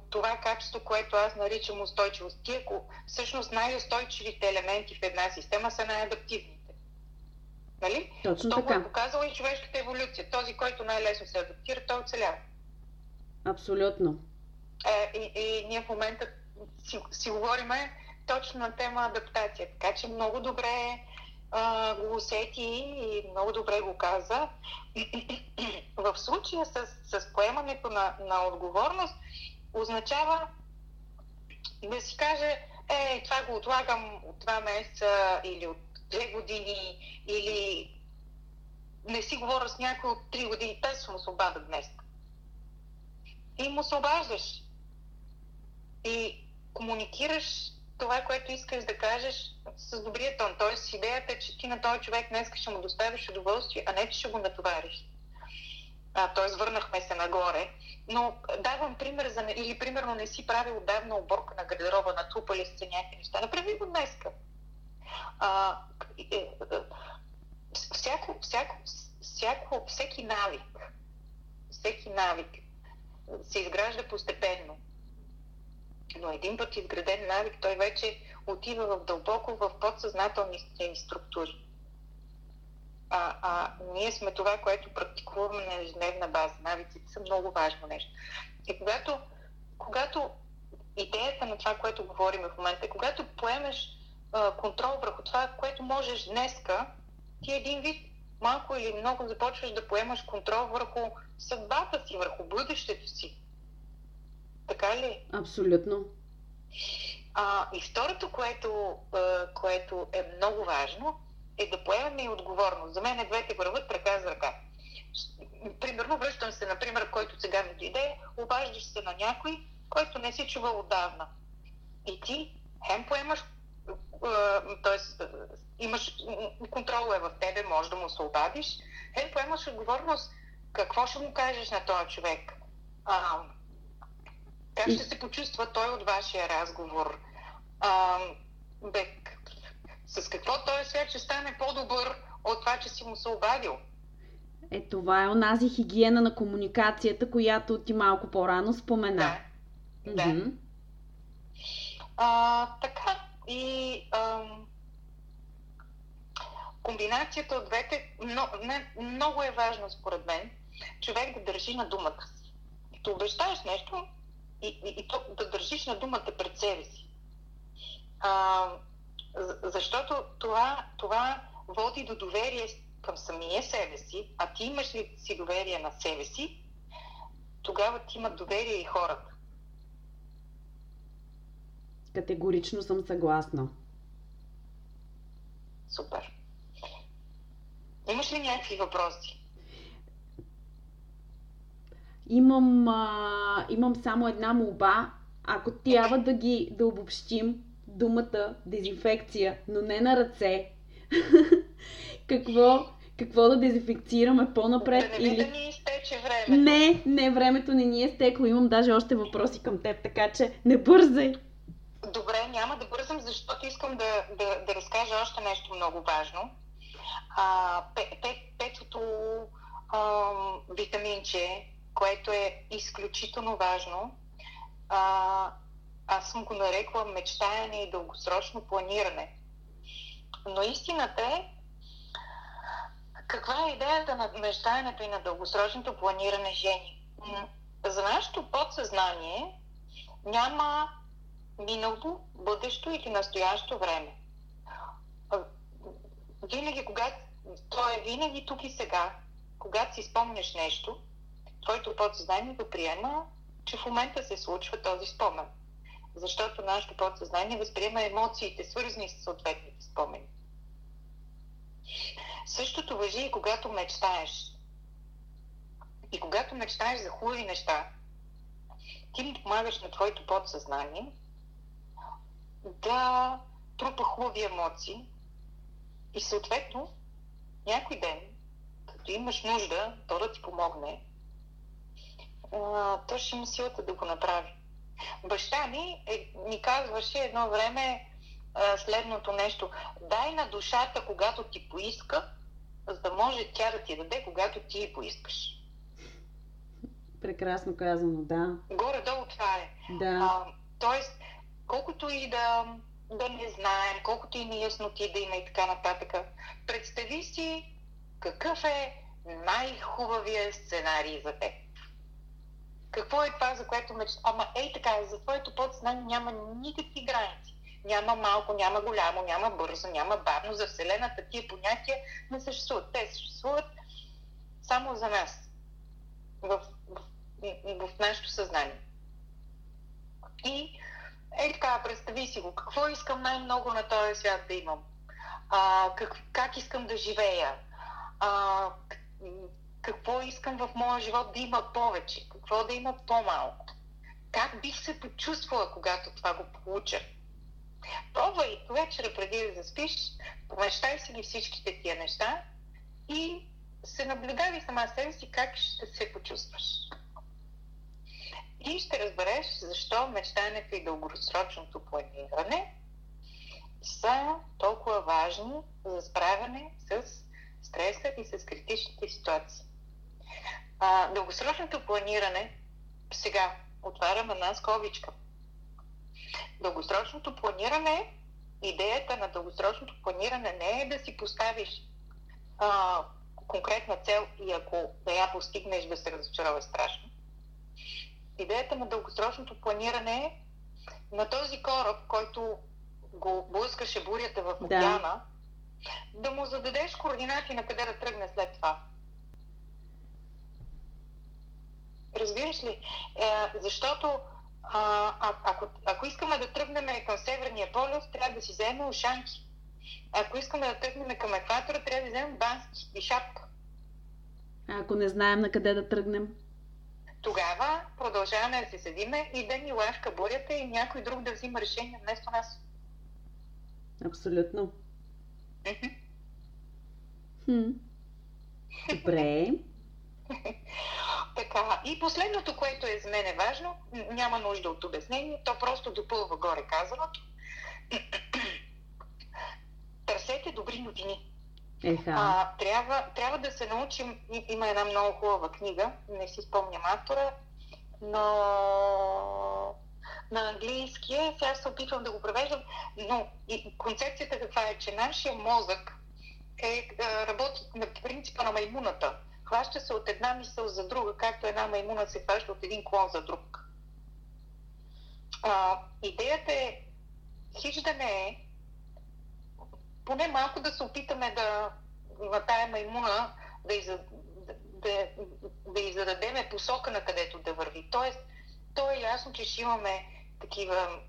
това 0.10 0.38
качество, 0.43 0.80
което 0.80 1.15
аз 1.15 1.36
наричам 1.36 1.82
устойчивост. 1.82 2.39
Ти, 2.43 2.56
ако 2.56 2.86
всъщност 3.08 3.52
най-устойчивите 3.52 4.49
елементи 4.49 4.95
в 4.95 5.04
една 5.04 5.30
система 5.30 5.71
са 5.71 5.86
най-адаптивните. 5.86 6.73
Нали? 7.82 8.12
Точно 8.23 8.49
То 8.49 8.56
така. 8.56 8.73
го 8.73 8.80
е 8.80 8.84
показала 8.84 9.28
и 9.28 9.34
човешката 9.34 9.80
еволюция. 9.80 10.30
Този, 10.32 10.54
който 10.54 10.84
най-лесно 10.84 11.28
се 11.28 11.39
адаптира, 11.39 11.82
той 11.88 11.99
оцелява. 11.99 12.38
Абсолютно. 13.45 14.19
Е, 14.85 15.11
и, 15.17 15.41
и 15.41 15.67
ние 15.67 15.81
в 15.81 15.89
момента 15.89 16.27
си, 16.83 16.99
си 17.11 17.29
говориме 17.29 17.91
точно 18.27 18.59
на 18.59 18.75
тема 18.75 19.01
адаптация. 19.01 19.67
Така 19.79 19.95
че 19.95 20.07
много 20.07 20.39
добре 20.39 20.99
а, 21.51 21.95
го 21.95 22.15
усети 22.15 22.61
и 22.61 23.27
много 23.31 23.51
добре 23.51 23.81
го 23.81 23.97
каза. 23.97 24.49
в 25.97 26.17
случая 26.17 26.65
с, 26.65 26.85
с 27.19 27.33
поемането 27.33 27.89
на, 27.89 28.15
на 28.19 28.47
отговорност 28.47 29.15
означава 29.73 30.47
да 31.83 32.01
си 32.01 32.17
каже, 32.17 32.59
е, 32.89 33.23
това 33.23 33.43
го 33.43 33.55
отлагам 33.55 34.21
от 34.25 34.39
два 34.39 34.61
месеца 34.61 35.41
или 35.43 35.67
от 35.67 35.77
две 36.09 36.31
години, 36.31 36.97
или 37.27 37.89
не 39.09 39.21
си 39.21 39.37
говоря 39.37 39.69
с 39.69 39.79
някой 39.79 40.09
от 40.09 40.31
три 40.31 40.45
години, 40.45 40.79
те 40.83 40.95
съм 40.95 41.19
се 41.19 41.59
днес. 41.67 41.85
И 43.57 43.69
му 43.69 43.83
се 43.83 43.95
обаждаш. 43.95 44.62
И 46.03 46.45
комуникираш 46.73 47.71
това, 47.97 48.21
което 48.21 48.51
искаш 48.51 48.85
да 48.85 48.97
кажеш 48.97 49.35
с 49.77 50.03
добрия 50.03 50.37
тон. 50.37 50.55
Тоест, 50.59 50.93
идеята 50.93 51.33
е, 51.33 51.39
че 51.39 51.57
ти 51.57 51.67
на 51.67 51.81
този 51.81 51.99
човек 51.99 52.29
днес 52.29 52.47
ще 52.55 52.69
му 52.69 52.81
доставиш 52.81 53.29
удоволствие, 53.29 53.83
а 53.87 53.93
не, 53.93 54.09
че 54.09 54.19
ще 54.19 54.29
го 54.29 54.37
натовариш. 54.37 55.05
А, 56.13 56.33
т.е. 56.33 56.55
върнахме 56.55 57.01
се 57.01 57.15
нагоре. 57.15 57.69
Но 58.07 58.35
давам 58.59 58.95
пример 58.95 59.29
за... 59.29 59.41
Или 59.55 59.79
примерно 59.79 60.15
не 60.15 60.27
си 60.27 60.47
правил 60.47 60.77
отдавна 60.77 61.15
оборка 61.15 61.53
на 61.57 61.63
гардероба, 61.63 62.13
натрупали 62.13 62.65
се 62.65 62.85
някакви 62.85 63.17
неща. 63.17 63.41
Направи 63.41 63.77
го 63.77 63.85
днеска. 63.85 64.29
А, 65.39 65.77
е, 66.17 66.35
е, 66.35 66.49
всяко, 67.93 68.39
всяко, 68.41 68.75
всяко, 69.21 69.85
всеки 69.87 70.23
навик, 70.23 70.79
всеки 71.71 72.09
навик 72.09 72.49
се 73.43 73.59
изгражда 73.59 74.07
постепенно. 74.07 74.77
Но 76.19 76.32
един 76.32 76.58
път 76.58 76.76
изграден 76.76 77.28
навик, 77.28 77.58
той 77.62 77.76
вече 77.76 78.19
отива 78.47 78.97
в 78.97 79.06
дълбоко 79.06 79.56
в 79.56 79.71
подсъзнателните 79.80 80.88
ни 80.88 80.95
структури. 80.95 81.65
А, 83.10 83.36
а 83.41 83.73
ние 83.93 84.12
сме 84.12 84.32
това, 84.32 84.58
което 84.58 84.93
практикуваме 84.93 85.65
на 85.65 85.82
ежедневна 85.82 86.28
база. 86.28 86.54
Навиците 86.62 87.12
са 87.12 87.19
много 87.19 87.52
важно 87.52 87.88
нещо. 87.88 88.12
И 88.67 88.80
когато, 88.80 89.19
когато 89.78 90.30
идеята 90.97 91.45
на 91.45 91.58
това, 91.58 91.76
което 91.76 92.06
говорим 92.06 92.41
в 92.41 92.58
момента, 92.58 92.89
когато 92.89 93.26
поемеш 93.28 93.89
а, 94.32 94.52
контрол 94.52 94.97
върху 95.02 95.23
това, 95.23 95.47
което 95.47 95.84
можеш 95.84 96.26
днеска, 96.26 96.88
ти 97.43 97.54
един 97.54 97.82
вид 97.82 98.13
малко 98.41 98.76
или 98.76 98.93
много 98.93 99.28
започваш 99.28 99.73
да 99.73 99.88
поемаш 99.88 100.21
контрол 100.21 100.67
върху 100.67 100.99
съдбата 101.38 102.08
си, 102.08 102.17
върху 102.17 102.43
бъдещето 102.43 103.08
си. 103.08 103.38
Така 104.67 104.97
ли? 104.97 105.26
Абсолютно. 105.34 106.06
А, 107.34 107.67
и 107.73 107.82
второто, 107.82 108.32
което, 108.32 108.97
което 109.54 110.08
е 110.13 110.36
много 110.38 110.63
важно, 110.63 111.19
е 111.58 111.69
да 111.69 111.84
поемаме 111.84 112.23
и 112.23 112.30
отговорност. 112.30 112.93
За 112.93 113.02
мен 113.02 113.19
е 113.19 113.26
двете 113.26 113.54
върват 113.54 113.91
ръка 113.91 114.19
за 114.19 114.32
ръка. 114.32 114.56
Примерно, 115.80 116.17
връщам 116.17 116.52
се, 116.52 116.65
например, 116.65 117.12
който 117.12 117.39
сега 117.39 117.63
ми 117.63 117.76
дойде, 117.80 118.17
обаждаш 118.38 118.84
се 118.84 119.02
на 119.02 119.15
някой, 119.19 119.67
който 119.89 120.19
не 120.19 120.32
си 120.32 120.47
чувал 120.47 120.80
отдавна. 120.80 121.28
И 122.08 122.21
ти 122.21 122.56
хем 122.88 123.06
поемаш, 123.06 123.43
т.е. 124.84 125.26
имаш 125.80 126.15
контрол 126.69 127.13
е 127.15 127.19
в 127.19 127.32
тебе, 127.39 127.63
може 127.63 127.89
да 127.89 127.95
му 127.95 128.10
се 128.10 128.21
обадиш, 128.21 128.78
хем 129.19 129.32
поемаш 129.34 129.67
отговорност 129.67 130.32
какво 130.73 131.08
ще 131.08 131.19
му 131.19 131.34
кажеш 131.34 131.71
на 131.71 131.86
този 131.86 132.15
човек. 132.15 132.54
А, 133.06 133.41
как 134.75 134.86
ще 134.86 135.03
се 135.03 135.19
почувства 135.19 135.67
той 135.73 135.89
от 135.89 136.03
вашия 136.03 136.49
разговор? 136.49 137.19
А, 137.79 138.17
бе, 138.91 139.07
с 140.07 140.29
какво 140.29 140.53
този 140.65 140.89
свят 140.89 141.09
ще 141.09 141.19
стане 141.19 141.55
по-добър 141.59 142.15
от 142.43 142.59
това, 142.59 142.79
че 142.79 142.89
си 142.89 143.03
му 143.03 143.15
се 143.15 143.29
обадил? 143.29 143.77
Е, 144.71 144.89
това 144.89 145.23
е 145.23 145.29
онази 145.29 145.69
хигиена 145.69 146.21
на 146.21 146.36
комуникацията, 146.36 147.31
която 147.31 147.79
ти 147.79 147.93
малко 147.93 148.31
по-рано 148.31 148.73
спомена. 148.73 149.38
Да. 150.05 150.13
да. 150.13 150.23
Mm-hmm. 150.23 150.51
А, 152.17 152.67
така. 152.81 153.19
И 153.47 154.07
а, 154.12 154.43
комбинацията 156.83 157.55
от 157.55 157.65
двете 157.65 158.15
много, 158.23 158.51
не, 158.63 158.93
много 159.01 159.43
е 159.43 159.51
важно 159.51 159.89
според 159.89 160.25
мен 160.25 160.51
човек 161.01 161.38
да 161.38 161.51
държи 161.51 161.75
на 161.75 161.89
думата 161.89 162.27
си. 162.36 162.53
Да 163.03 163.12
обещаеш 163.12 163.63
нещо 163.63 164.05
и, 164.63 164.67
и, 164.67 164.89
и 164.89 165.08
то, 165.08 165.23
да 165.38 165.49
държиш 165.49 165.86
на 165.86 165.99
думата 165.99 166.28
пред 166.38 166.60
себе 166.60 166.84
си. 166.84 167.10
А, 168.19 168.65
защото 169.63 170.15
това, 170.39 170.86
това 170.97 171.41
води 171.67 172.04
до 172.04 172.15
доверие 172.15 172.67
към 173.02 173.17
самия 173.17 173.63
себе 173.63 173.97
си, 173.97 174.30
а 174.38 174.54
ти 174.54 174.63
имаш 174.63 174.95
ли 174.95 175.15
си 175.17 175.38
доверие 175.38 175.80
на 175.80 175.91
себе 175.91 176.26
си, 176.26 176.63
тогава 177.62 177.99
ти 177.99 178.17
имат 178.17 178.38
доверие 178.38 178.82
и 178.82 178.86
хората. 178.86 179.34
Категорично 182.13 182.82
съм 182.82 183.04
съгласна. 183.08 183.67
Супер. 185.89 186.32
Имаш 188.12 188.34
ли 188.34 188.39
някакви 188.39 188.76
въпроси? 188.76 189.42
Имам, 192.29 192.88
а, 192.88 193.65
имам 193.69 193.95
само 193.95 194.27
една 194.27 194.53
молба. 194.53 195.09
Ако 195.43 195.71
трябва 195.71 196.17
да 196.17 196.33
ги 196.33 196.69
да 196.71 196.88
обобщим 196.88 197.55
думата 197.88 198.55
дезинфекция, 198.65 199.57
но 199.67 199.81
не 199.81 200.01
на 200.01 200.15
ръце, 200.17 200.69
какво, 202.27 202.86
какво 203.19 203.49
да 203.49 203.57
дезинфекцираме 203.57 204.53
по-напред? 204.55 205.12
Да 205.12 205.19
не 205.19 205.27
или... 205.27 205.45
да 205.45 205.51
ни 205.51 205.69
изтече 205.69 206.21
времето. 206.23 206.63
Не, 206.63 207.03
не, 207.05 207.31
времето 207.31 207.73
не 207.73 207.86
ни 207.86 208.03
е 208.03 208.09
стекло. 208.15 208.45
Имам 208.45 208.67
даже 208.67 208.91
още 208.91 209.15
въпроси 209.15 209.63
към 209.63 209.81
теб, 209.81 210.03
така 210.03 210.31
че 210.31 210.53
не 210.65 210.77
бързай. 210.77 211.33
Добре, 212.13 212.47
няма 212.51 212.77
да 212.77 212.86
бързам, 212.86 213.19
защото 213.19 213.67
искам 213.67 213.97
да, 213.97 214.25
да, 214.38 214.65
да 214.67 214.75
разкажа 214.75 215.13
още 215.21 215.43
нещо 215.43 215.75
много 215.75 216.01
важно. 216.01 216.49
А, 217.38 217.83
пе, 217.95 218.01
петото 218.57 218.99
а, 219.89 220.29
витаминче, 220.77 221.65
което 221.93 222.32
е 222.32 222.63
изключително 222.71 223.58
важно, 223.58 224.17
а, 224.89 225.51
аз 226.08 226.32
съм 226.32 226.45
го 226.45 226.53
нарекла 226.53 227.06
мечтаяне 227.06 227.84
и 227.84 227.91
дългосрочно 227.91 228.62
планиране. 228.62 229.36
Но 230.45 230.62
истината 230.62 231.21
е, 231.21 231.49
каква 233.27 233.65
е 233.65 233.71
идеята 233.71 234.15
на 234.15 234.32
мечтаенето 234.39 235.03
и 235.03 235.08
на 235.08 235.19
дългосрочното 235.19 235.97
планиране, 235.97 236.53
Жени? 236.53 236.99
За 237.86 238.03
нашето 238.03 238.51
подсъзнание 238.51 239.60
няма 240.25 240.89
минало, 241.60 242.19
бъдещо 242.34 242.89
или 242.89 243.10
настоящо 243.10 243.79
време. 243.79 244.15
Винаги, 246.43 246.86
когато 246.86 247.15
то 247.69 247.89
е 247.89 248.01
винаги 248.01 248.45
тук 248.45 248.63
и 248.63 248.70
сега, 248.70 249.15
когато 249.59 249.95
си 249.95 250.03
спомняш 250.03 250.53
нещо, 250.53 250.99
твоето 251.64 251.95
подсъзнание 251.95 252.53
го 252.53 252.70
приема, 252.70 253.26
че 253.66 253.78
в 253.78 253.86
момента 253.86 254.24
се 254.24 254.38
случва 254.38 254.82
този 254.82 255.05
спомен. 255.05 255.45
Защото 256.16 256.61
нашето 256.61 256.97
подсъзнание 256.97 257.57
възприема 257.57 258.03
емоциите, 258.03 258.64
свързани 258.64 259.09
с 259.09 259.24
съответните 259.24 259.86
спомени. 259.86 260.28
Същото 262.45 262.97
въжи 262.97 263.22
и 263.22 263.32
когато 263.32 263.72
мечтаеш. 263.72 264.53
И 266.11 266.20
когато 266.20 266.55
мечтаеш 266.55 267.01
за 267.01 267.09
хубави 267.09 267.45
неща, 267.45 267.89
ти 269.14 269.24
му 269.24 269.34
помагаш 269.43 269.82
на 269.82 269.91
твоето 269.91 270.26
подсъзнание 270.26 271.11
да 272.64 273.39
трупа 273.78 274.03
хубави 274.03 274.43
емоции 274.43 275.07
и 276.14 276.22
съответно 276.22 276.93
някой 277.66 277.99
ден, 277.99 278.20
като 278.86 279.11
имаш 279.11 279.43
нужда, 279.43 279.97
то 280.07 280.20
да 280.20 280.32
ти 280.32 280.41
помогне, 280.41 281.01
то 283.08 283.18
ще 283.18 283.36
има 283.36 283.47
силата 283.47 283.84
да 283.84 283.93
го 283.93 284.06
направи. 284.06 284.56
Баща 285.24 285.68
ми 285.68 286.04
е, 286.08 286.34
ми 286.47 286.62
казваше 286.62 287.20
едно 287.20 287.49
време 287.49 288.10
а, 288.54 288.78
следното 288.78 289.32
нещо. 289.32 289.70
Дай 290.01 290.34
на 290.34 290.49
душата, 290.49 291.06
когато 291.08 291.43
ти 291.43 291.70
поиска, 291.70 292.30
за 292.88 293.01
да 293.01 293.14
може 293.14 293.51
тя 293.54 293.72
да 293.72 293.84
ти 293.84 293.97
даде, 293.97 294.24
когато 294.24 294.60
ти 294.60 294.93
поискаш. 294.93 295.60
Прекрасно 297.22 297.78
казано, 297.78 298.22
да. 298.22 298.58
Горе-долу 298.72 299.26
това 299.30 299.56
е. 299.56 299.70
Да. 299.89 300.06
А, 300.06 300.45
тоест, 300.80 301.20
колкото 301.68 302.10
и 302.10 302.30
да, 302.30 302.66
да 303.10 303.30
не 303.30 303.49
знаем, 303.49 303.97
колкото 304.04 304.38
и 304.38 304.45
неясноти 304.45 305.12
да 305.14 305.20
има 305.20 305.36
и 305.36 305.45
така 305.45 305.66
нататък, 305.66 306.14
представи 306.68 307.24
си 307.24 307.74
какъв 308.20 308.64
е 308.64 309.04
най-хубавия 309.26 310.54
сценарий 310.54 311.22
за 311.26 311.32
теб. 311.32 311.51
Какво 312.93 313.23
е 313.23 313.31
това, 313.31 313.55
за 313.55 313.67
което 313.67 313.93
мечта? 313.93 314.19
Ама 314.23 314.47
ей 314.55 314.73
така, 314.73 315.03
за 315.03 315.21
твоето 315.21 315.55
подсъзнание 315.55 316.03
няма 316.03 316.31
никакви 316.55 317.05
граници. 317.05 317.55
Няма 317.85 318.15
малко, 318.15 318.53
няма 318.53 318.81
голямо, 318.81 319.23
няма 319.23 319.49
бързо, 319.49 319.87
няма 319.87 320.17
бавно. 320.17 320.53
За 320.53 320.67
Вселената 320.67 321.25
тия 321.31 321.47
понятия 321.47 321.97
не 322.31 322.39
съществуват. 322.39 322.91
Те 322.93 323.07
съществуват 323.07 323.65
само 324.61 324.95
за 324.95 325.09
нас. 325.09 325.49
В, 326.41 326.61
в, 326.89 327.01
в, 327.41 327.87
в 327.87 327.99
нашето 327.99 328.29
съзнание. 328.29 328.79
И 330.45 330.79
е 331.39 331.53
така, 331.53 331.81
представи 331.83 332.27
си 332.27 332.41
го. 332.41 332.55
Какво 332.55 332.87
искам 332.87 333.21
най-много 333.21 333.73
на 333.73 333.87
този 333.87 334.15
свят 334.15 334.41
да 334.47 334.53
имам? 334.53 334.83
А, 335.49 335.89
как, 335.95 336.21
как 336.31 336.57
искам 336.57 336.87
да 336.87 336.97
живея? 336.97 337.55
А, 338.19 338.69
какво 339.84 340.21
искам 340.21 340.57
в 340.57 340.69
моя 340.75 341.01
живот 341.01 341.34
да 341.34 341.39
има 341.39 341.73
повече? 341.73 342.29
Какво 342.29 342.63
да 342.63 342.73
има 342.73 342.97
по-малко? 343.07 343.65
Как 344.31 344.61
бих 344.61 344.84
се 344.84 344.99
почувствала, 344.99 345.71
когато 345.71 346.15
това 346.15 346.34
го 346.34 346.43
получа? 346.53 346.99
Пробвай 348.13 348.59
вечера 348.69 349.13
преди 349.15 349.47
да 349.47 349.63
заспиш, 349.63 349.91
помещай 350.49 350.99
си 350.99 351.13
ги 351.13 351.23
всичките 351.23 351.81
тия 351.81 351.95
неща 351.95 352.43
и 353.09 353.47
се 353.84 354.05
наблюдавай 354.05 354.61
сама 354.61 354.88
себе 354.88 355.13
си 355.13 355.31
как 355.31 355.55
ще 355.57 355.86
се 355.86 356.13
почувстваш. 356.13 356.63
И 358.59 358.79
ще 358.79 358.99
разбереш 358.99 359.45
защо 359.59 360.07
мечтането 360.07 360.75
и 360.75 360.84
дългосрочното 360.84 361.86
планиране 361.86 362.75
са 363.81 364.36
толкова 364.57 365.01
важни 365.01 365.53
за 365.86 366.01
справяне 366.01 366.71
с 366.79 367.23
стреса 367.63 368.13
и 368.17 368.25
с 368.25 368.45
критичните 368.45 369.09
ситуации. 369.09 369.65
А, 370.79 371.07
дългосрочното 371.07 371.86
планиране, 371.86 372.57
сега 373.13 373.55
отварям 373.84 374.31
една 374.31 374.53
скобичка. 374.53 375.11
Дългосрочното 376.61 377.36
планиране, 377.36 378.13
идеята 378.61 379.17
на 379.17 379.27
дългосрочното 379.27 379.93
планиране 380.03 380.51
не 380.51 380.81
е 380.81 380.89
да 380.89 380.99
си 380.99 381.17
поставиш 381.17 381.69
а, 382.57 382.99
конкретна 383.47 383.97
цел 383.97 384.27
и 384.41 384.51
ако 384.51 384.91
да 385.05 385.13
я 385.13 385.31
постигнеш 385.31 385.86
да 385.86 385.97
се 385.97 386.11
разочарова 386.11 386.61
страшно. 386.61 387.09
Идеята 388.38 388.75
на 388.75 388.86
дългосрочното 388.86 389.61
планиране 389.61 390.15
е 390.15 390.43
на 391.15 391.29
този 391.29 391.63
кораб, 391.63 392.07
който 392.07 392.57
го 393.13 393.47
блъскаше 393.51 394.03
бурята 394.03 394.41
в 394.41 394.55
океана, 394.61 395.21
да. 396.13 396.21
да 396.21 396.31
му 396.31 396.45
зададеш 396.45 396.95
координати 396.95 397.53
на 397.53 397.65
къде 397.65 397.86
да 397.86 397.99
тръгне 397.99 398.29
след 398.34 398.53
това. 398.53 398.79
Разбираш 402.16 402.64
ли? 402.64 402.70
Е, 402.70 403.59
защото 403.61 404.20
а, 404.64 405.14
а, 405.20 405.36
ако, 405.43 405.68
ако 405.86 406.05
искаме 406.05 406.38
да 406.38 406.53
тръгнем 406.53 406.86
към 407.07 407.18
Северния 407.18 407.72
полюс, 407.72 408.11
трябва 408.11 408.36
да 408.36 408.41
си 408.41 408.51
вземем 408.51 408.88
ушанки. 408.88 409.47
Ако 410.11 410.38
искаме 410.38 410.68
да 410.68 410.80
тръгнем 410.80 411.18
към 411.18 411.34
екватора, 411.34 411.84
трябва 411.84 412.01
да 412.01 412.09
вземем 412.09 412.38
бански 412.38 412.91
и 412.95 413.01
шапка. 413.01 413.43
Ако 414.68 414.95
не 414.95 415.09
знаем 415.09 415.41
на 415.41 415.51
къде 415.51 415.74
да 415.74 415.89
тръгнем? 415.89 416.28
Тогава 417.22 417.82
продължаваме 417.97 418.61
да 418.64 418.70
се 418.70 418.84
седиме 418.84 419.32
и 419.34 419.47
да 419.47 419.57
ни 419.57 419.72
лашка 419.72 420.11
бурята 420.11 420.53
и 420.53 420.68
някой 420.68 421.01
друг 421.01 421.22
да 421.22 421.34
взима 421.34 421.61
решение 421.61 421.99
вместо 422.03 422.32
нас. 422.32 422.59
Абсолютно. 424.05 424.72
Хм. 427.45 427.72
Добре. 428.89 429.51
така, 431.54 431.82
и 431.86 431.99
последното, 431.99 432.58
което 432.58 432.88
е 432.88 432.99
за 433.04 433.10
мен 433.10 433.26
е 433.26 433.38
важно, 433.47 433.76
няма 434.12 434.39
нужда 434.39 434.70
от 434.70 434.84
обяснение, 434.84 435.41
то 435.45 435.60
просто 435.60 435.93
допълва 435.93 436.38
горе 436.38 436.68
казаното. 436.68 437.22
Търсете 440.06 440.51
добри 440.51 440.80
новини. 440.80 441.30
А, 442.08 442.51
трябва, 442.58 443.06
трябва 443.16 443.38
да 443.38 443.51
се 443.51 443.66
научим, 443.66 444.20
има 444.47 444.68
една 444.68 444.86
много 444.86 445.18
хубава 445.20 445.51
книга, 445.51 445.91
не 446.10 446.28
си 446.28 446.41
спомням 446.41 446.82
автора, 446.86 447.32
но 448.01 448.24
на 450.32 450.49
английски 450.49 451.14
е, 451.14 451.36
сега 451.39 451.56
се 451.56 451.68
опитвам 451.68 452.04
да 452.04 452.12
го 452.12 452.22
превеждам, 452.22 452.62
но 452.97 453.28
и 453.47 453.78
концепцията 453.78 454.39
каква 454.39 454.62
е, 454.62 454.78
че 454.78 454.95
нашия 454.95 455.36
мозък 455.36 455.97
е, 456.58 456.68
е, 456.68 457.28
работи 457.28 457.62
на 457.76 457.86
принципа 458.04 458.43
на 458.43 458.51
маймуната. 458.51 459.18
Хваща 459.45 459.79
се 459.79 459.93
от 459.93 460.09
една 460.09 460.33
мисъл 460.33 460.67
за 460.67 460.87
друга, 460.87 461.17
както 461.17 461.47
една 461.47 461.67
маймуна 461.67 462.07
се 462.07 462.23
хваща 462.23 462.51
от 462.51 462.63
един 462.63 462.83
клон 462.83 463.09
за 463.09 463.21
друг. 463.21 463.69
А, 465.43 465.79
идеята 466.03 466.53
е, 466.53 466.81
хич 467.61 467.81
да 467.81 467.93
не 467.93 468.27
е, 468.27 468.47
поне 470.05 470.27
малко 470.27 470.59
да 470.59 470.71
се 470.71 470.83
опитаме 470.83 471.31
да 471.31 471.71
на 472.19 472.45
тая 472.45 472.67
маймуна 472.67 473.33
да, 473.65 473.73
из, 473.73 473.85
да, 473.85 475.07
да, 475.67 475.79
издадеме 475.81 476.49
посока 476.49 476.91
на 476.91 477.05
където 477.05 477.39
да 477.39 477.53
върви. 477.53 477.87
Тоест, 477.91 478.19
то 478.75 478.91
е 478.91 478.99
ясно, 478.99 479.33
че 479.33 479.45
ще 479.45 479.61
имаме 479.61 480.05
такива 480.41 481.01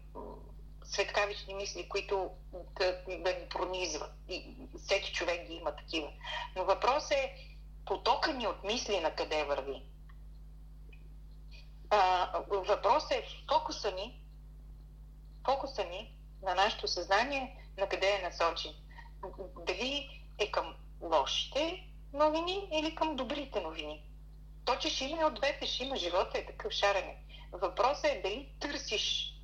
светкавични 0.85 1.55
мисли, 1.55 1.89
които 1.89 2.31
да, 2.53 3.03
да 3.07 3.35
ни 3.35 3.49
пронизват. 3.51 4.13
И 4.29 4.57
всеки 4.85 5.13
човек 5.13 5.47
ги 5.47 5.55
има 5.55 5.77
такива. 5.77 6.09
Но 6.57 6.65
въпрос 6.65 7.11
е 7.11 7.35
потока 7.87 8.33
ни 8.33 8.47
от 8.47 8.65
мисли 8.65 9.01
на 9.01 9.15
къде 9.15 9.45
върви. 9.45 9.83
А, 11.91 12.31
въпрос 12.49 13.11
е 13.11 13.25
фокуса 13.53 13.91
ни, 13.91 14.21
фокуса 15.45 15.85
ни 15.85 16.17
на 16.43 16.55
нашето 16.55 16.89
съзнание 16.89 17.71
на 17.79 17.89
къде 17.89 18.11
е 18.11 18.23
насочен. 18.23 18.73
Дали 19.67 20.23
е 20.39 20.51
към 20.51 20.75
лошите 21.03 21.87
новини 22.13 22.69
или 22.73 22.95
към 22.95 23.17
добрите 23.17 23.61
новини. 23.61 24.03
То, 24.65 24.77
че 24.77 24.91
ще 24.91 25.05
има 25.05 25.27
от 25.27 25.35
двете, 25.35 25.67
ще 25.67 25.85
има 25.85 25.97
живота 25.97 26.39
е 26.39 26.47
такъв 26.47 26.73
шарене. 26.73 27.17
Въпросът 27.53 28.05
е 28.05 28.21
дали 28.23 28.53
търсиш, 28.61 29.35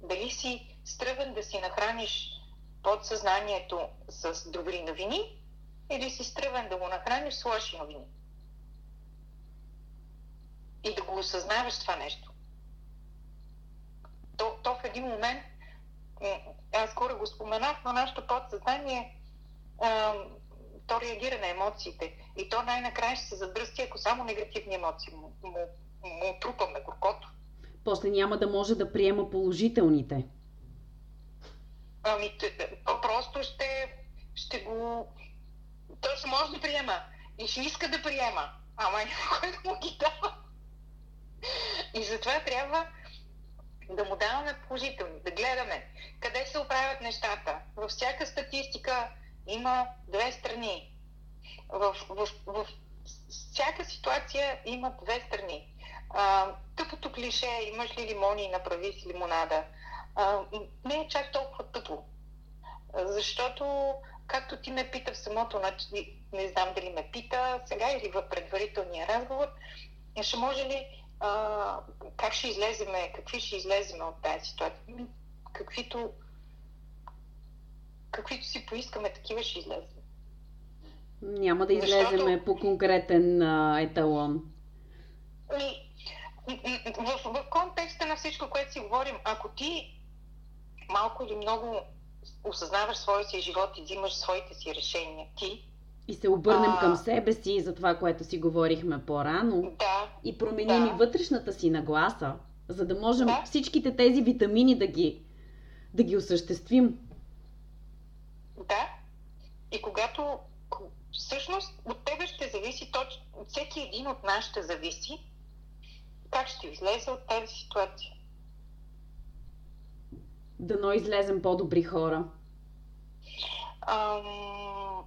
дали 0.00 0.30
си 0.30 0.76
стръвен 0.84 1.34
да 1.34 1.42
си 1.42 1.60
нахраниш 1.60 2.30
подсъзнанието 2.82 3.88
с 4.08 4.50
добри 4.50 4.82
новини 4.82 5.41
или 5.92 6.10
си 6.10 6.24
стръвен 6.24 6.68
да 6.68 6.76
го 6.76 6.88
нахраниш 6.88 7.34
с 7.34 7.44
лоши 7.44 7.78
новини. 7.78 8.06
И 10.84 10.94
да 10.94 11.02
го 11.02 11.18
осъзнаваш 11.18 11.78
това 11.78 11.96
нещо. 11.96 12.32
То, 14.36 14.56
то 14.62 14.74
в 14.74 14.84
един 14.84 15.04
момент, 15.04 15.42
аз 16.74 16.90
скоро 16.90 17.18
го 17.18 17.26
споменах, 17.26 17.76
но 17.84 17.92
нашето 17.92 18.26
подсъзнание 18.26 19.16
то 20.86 21.00
реагира 21.00 21.38
на 21.38 21.48
емоциите. 21.48 22.16
И 22.36 22.48
то 22.48 22.62
най-накрая 22.62 23.16
ще 23.16 23.26
се 23.26 23.36
задръсти, 23.36 23.82
ако 23.82 23.98
само 23.98 24.24
негативни 24.24 24.74
емоции 24.74 25.14
му, 25.14 25.32
му, 25.42 25.58
му 26.02 26.38
трупаме 26.40 26.80
горкото. 26.80 27.28
После 27.84 28.10
няма 28.10 28.38
да 28.38 28.46
може 28.46 28.74
да 28.74 28.92
приема 28.92 29.30
положителните. 29.30 30.26
Ами, 32.02 32.38
то 32.86 33.00
просто 33.00 33.42
ще, 33.42 33.96
ще 34.34 34.60
го... 34.60 35.08
То 36.02 36.08
ще 36.16 36.26
може 36.26 36.52
да 36.52 36.60
приема. 36.60 37.02
И 37.38 37.48
ще 37.48 37.60
иска 37.60 37.88
да 37.88 38.02
приема. 38.02 38.50
Ама 38.76 38.98
няма 38.98 39.38
кой 39.40 39.52
да 39.52 39.70
му 39.70 39.78
ги 39.78 39.98
дава. 40.00 40.34
И 41.94 42.04
затова 42.04 42.40
трябва 42.40 42.86
да 43.90 44.04
му 44.04 44.16
даваме 44.16 44.60
положителни, 44.68 45.20
да 45.20 45.30
гледаме 45.30 45.88
къде 46.20 46.46
се 46.46 46.58
оправят 46.58 47.00
нещата. 47.00 47.58
Във 47.76 47.90
всяка 47.90 48.26
статистика 48.26 49.08
има 49.46 49.86
две 50.08 50.32
страни. 50.32 50.92
В, 51.68 51.96
в, 52.08 52.28
в 52.46 52.66
всяка 53.28 53.84
ситуация 53.84 54.60
има 54.64 54.92
две 55.02 55.20
страни. 55.20 55.68
А, 56.10 56.54
тъпото 56.76 57.12
клише, 57.12 57.46
имаш 57.72 57.98
ли 57.98 58.06
лимони 58.06 58.48
направи 58.48 58.92
си 58.92 59.08
лимонада, 59.08 59.64
а, 60.14 60.40
не 60.84 60.94
е 60.94 61.08
чак 61.08 61.32
толкова 61.32 61.64
тъпо. 61.72 62.04
Защото, 62.94 63.94
както 64.32 64.56
ти 64.56 64.70
ме 64.70 64.90
пита 64.90 65.12
в 65.12 65.18
самото 65.18 65.58
начин, 65.58 65.88
не 66.32 66.48
знам 66.48 66.68
дали 66.74 66.90
ме 66.90 67.08
пита 67.12 67.60
сега 67.66 67.86
или 67.90 68.10
в 68.10 68.28
предварителния 68.30 69.06
разговор, 69.08 69.46
ще 70.22 70.36
може 70.36 70.64
ли, 70.64 70.86
а, 71.20 71.80
как 72.16 72.32
ще 72.32 72.48
излеземе, 72.48 73.12
какви 73.14 73.40
ще 73.40 73.56
излеземе 73.56 74.04
от 74.04 74.22
тази 74.22 74.50
ситуация? 74.50 75.06
Каквито 75.52 76.10
каквито 78.10 78.44
си 78.46 78.66
поискаме, 78.66 79.12
такива 79.12 79.42
ще 79.42 79.58
излезем. 79.58 80.02
Няма 81.22 81.66
да 81.66 81.72
излеземе 81.72 82.10
Защото... 82.10 82.44
по 82.44 82.56
конкретен 82.56 83.42
а, 83.42 83.80
еталон. 83.80 84.42
Ми, 85.56 85.86
в, 86.98 87.32
в 87.32 87.44
контекста 87.50 88.06
на 88.06 88.16
всичко, 88.16 88.50
което 88.50 88.72
си 88.72 88.80
говорим, 88.80 89.16
ако 89.24 89.48
ти 89.48 90.00
малко 90.88 91.24
или 91.24 91.36
много 91.36 91.80
осъзнаваш 92.44 92.96
своя 92.96 93.24
си 93.24 93.40
живот 93.40 93.70
и 93.78 93.82
взимаш 93.82 94.14
своите 94.14 94.54
си 94.54 94.74
решения, 94.74 95.26
ти. 95.36 95.68
И 96.08 96.14
се 96.14 96.28
обърнем 96.28 96.70
а... 96.70 96.80
към 96.80 96.96
себе 96.96 97.32
си 97.32 97.60
за 97.60 97.74
това, 97.74 97.98
което 97.98 98.24
си 98.24 98.38
говорихме 98.38 99.06
по-рано. 99.06 99.72
Да. 99.78 100.08
И 100.24 100.38
променим 100.38 100.84
да. 100.84 100.90
и 100.90 100.98
вътрешната 100.98 101.52
си 101.52 101.70
нагласа, 101.70 102.34
за 102.68 102.86
да 102.86 102.94
можем 102.94 103.26
да. 103.26 103.42
всичките 103.44 103.96
тези 103.96 104.22
витамини 104.22 104.78
да 104.78 104.86
ги, 104.86 105.22
да 105.94 106.02
ги 106.02 106.16
осъществим. 106.16 106.98
Да. 108.56 108.88
И 109.72 109.82
когато 109.82 110.38
всъщност 111.12 111.74
от 111.84 112.04
тебе 112.04 112.26
ще 112.26 112.48
зависи 112.48 112.90
точно, 112.92 113.22
от 113.32 113.48
всеки 113.48 113.80
един 113.80 114.06
от 114.06 114.24
нас 114.24 114.44
ще 114.44 114.62
зависи 114.62 115.18
как 116.30 116.48
ще 116.48 116.66
излезе 116.66 117.10
от 117.10 117.26
тази 117.26 117.54
ситуация. 117.54 118.12
Дано 120.62 120.92
излезем 120.92 121.42
по-добри 121.42 121.82
хора. 121.82 122.24
Ам, 123.80 125.04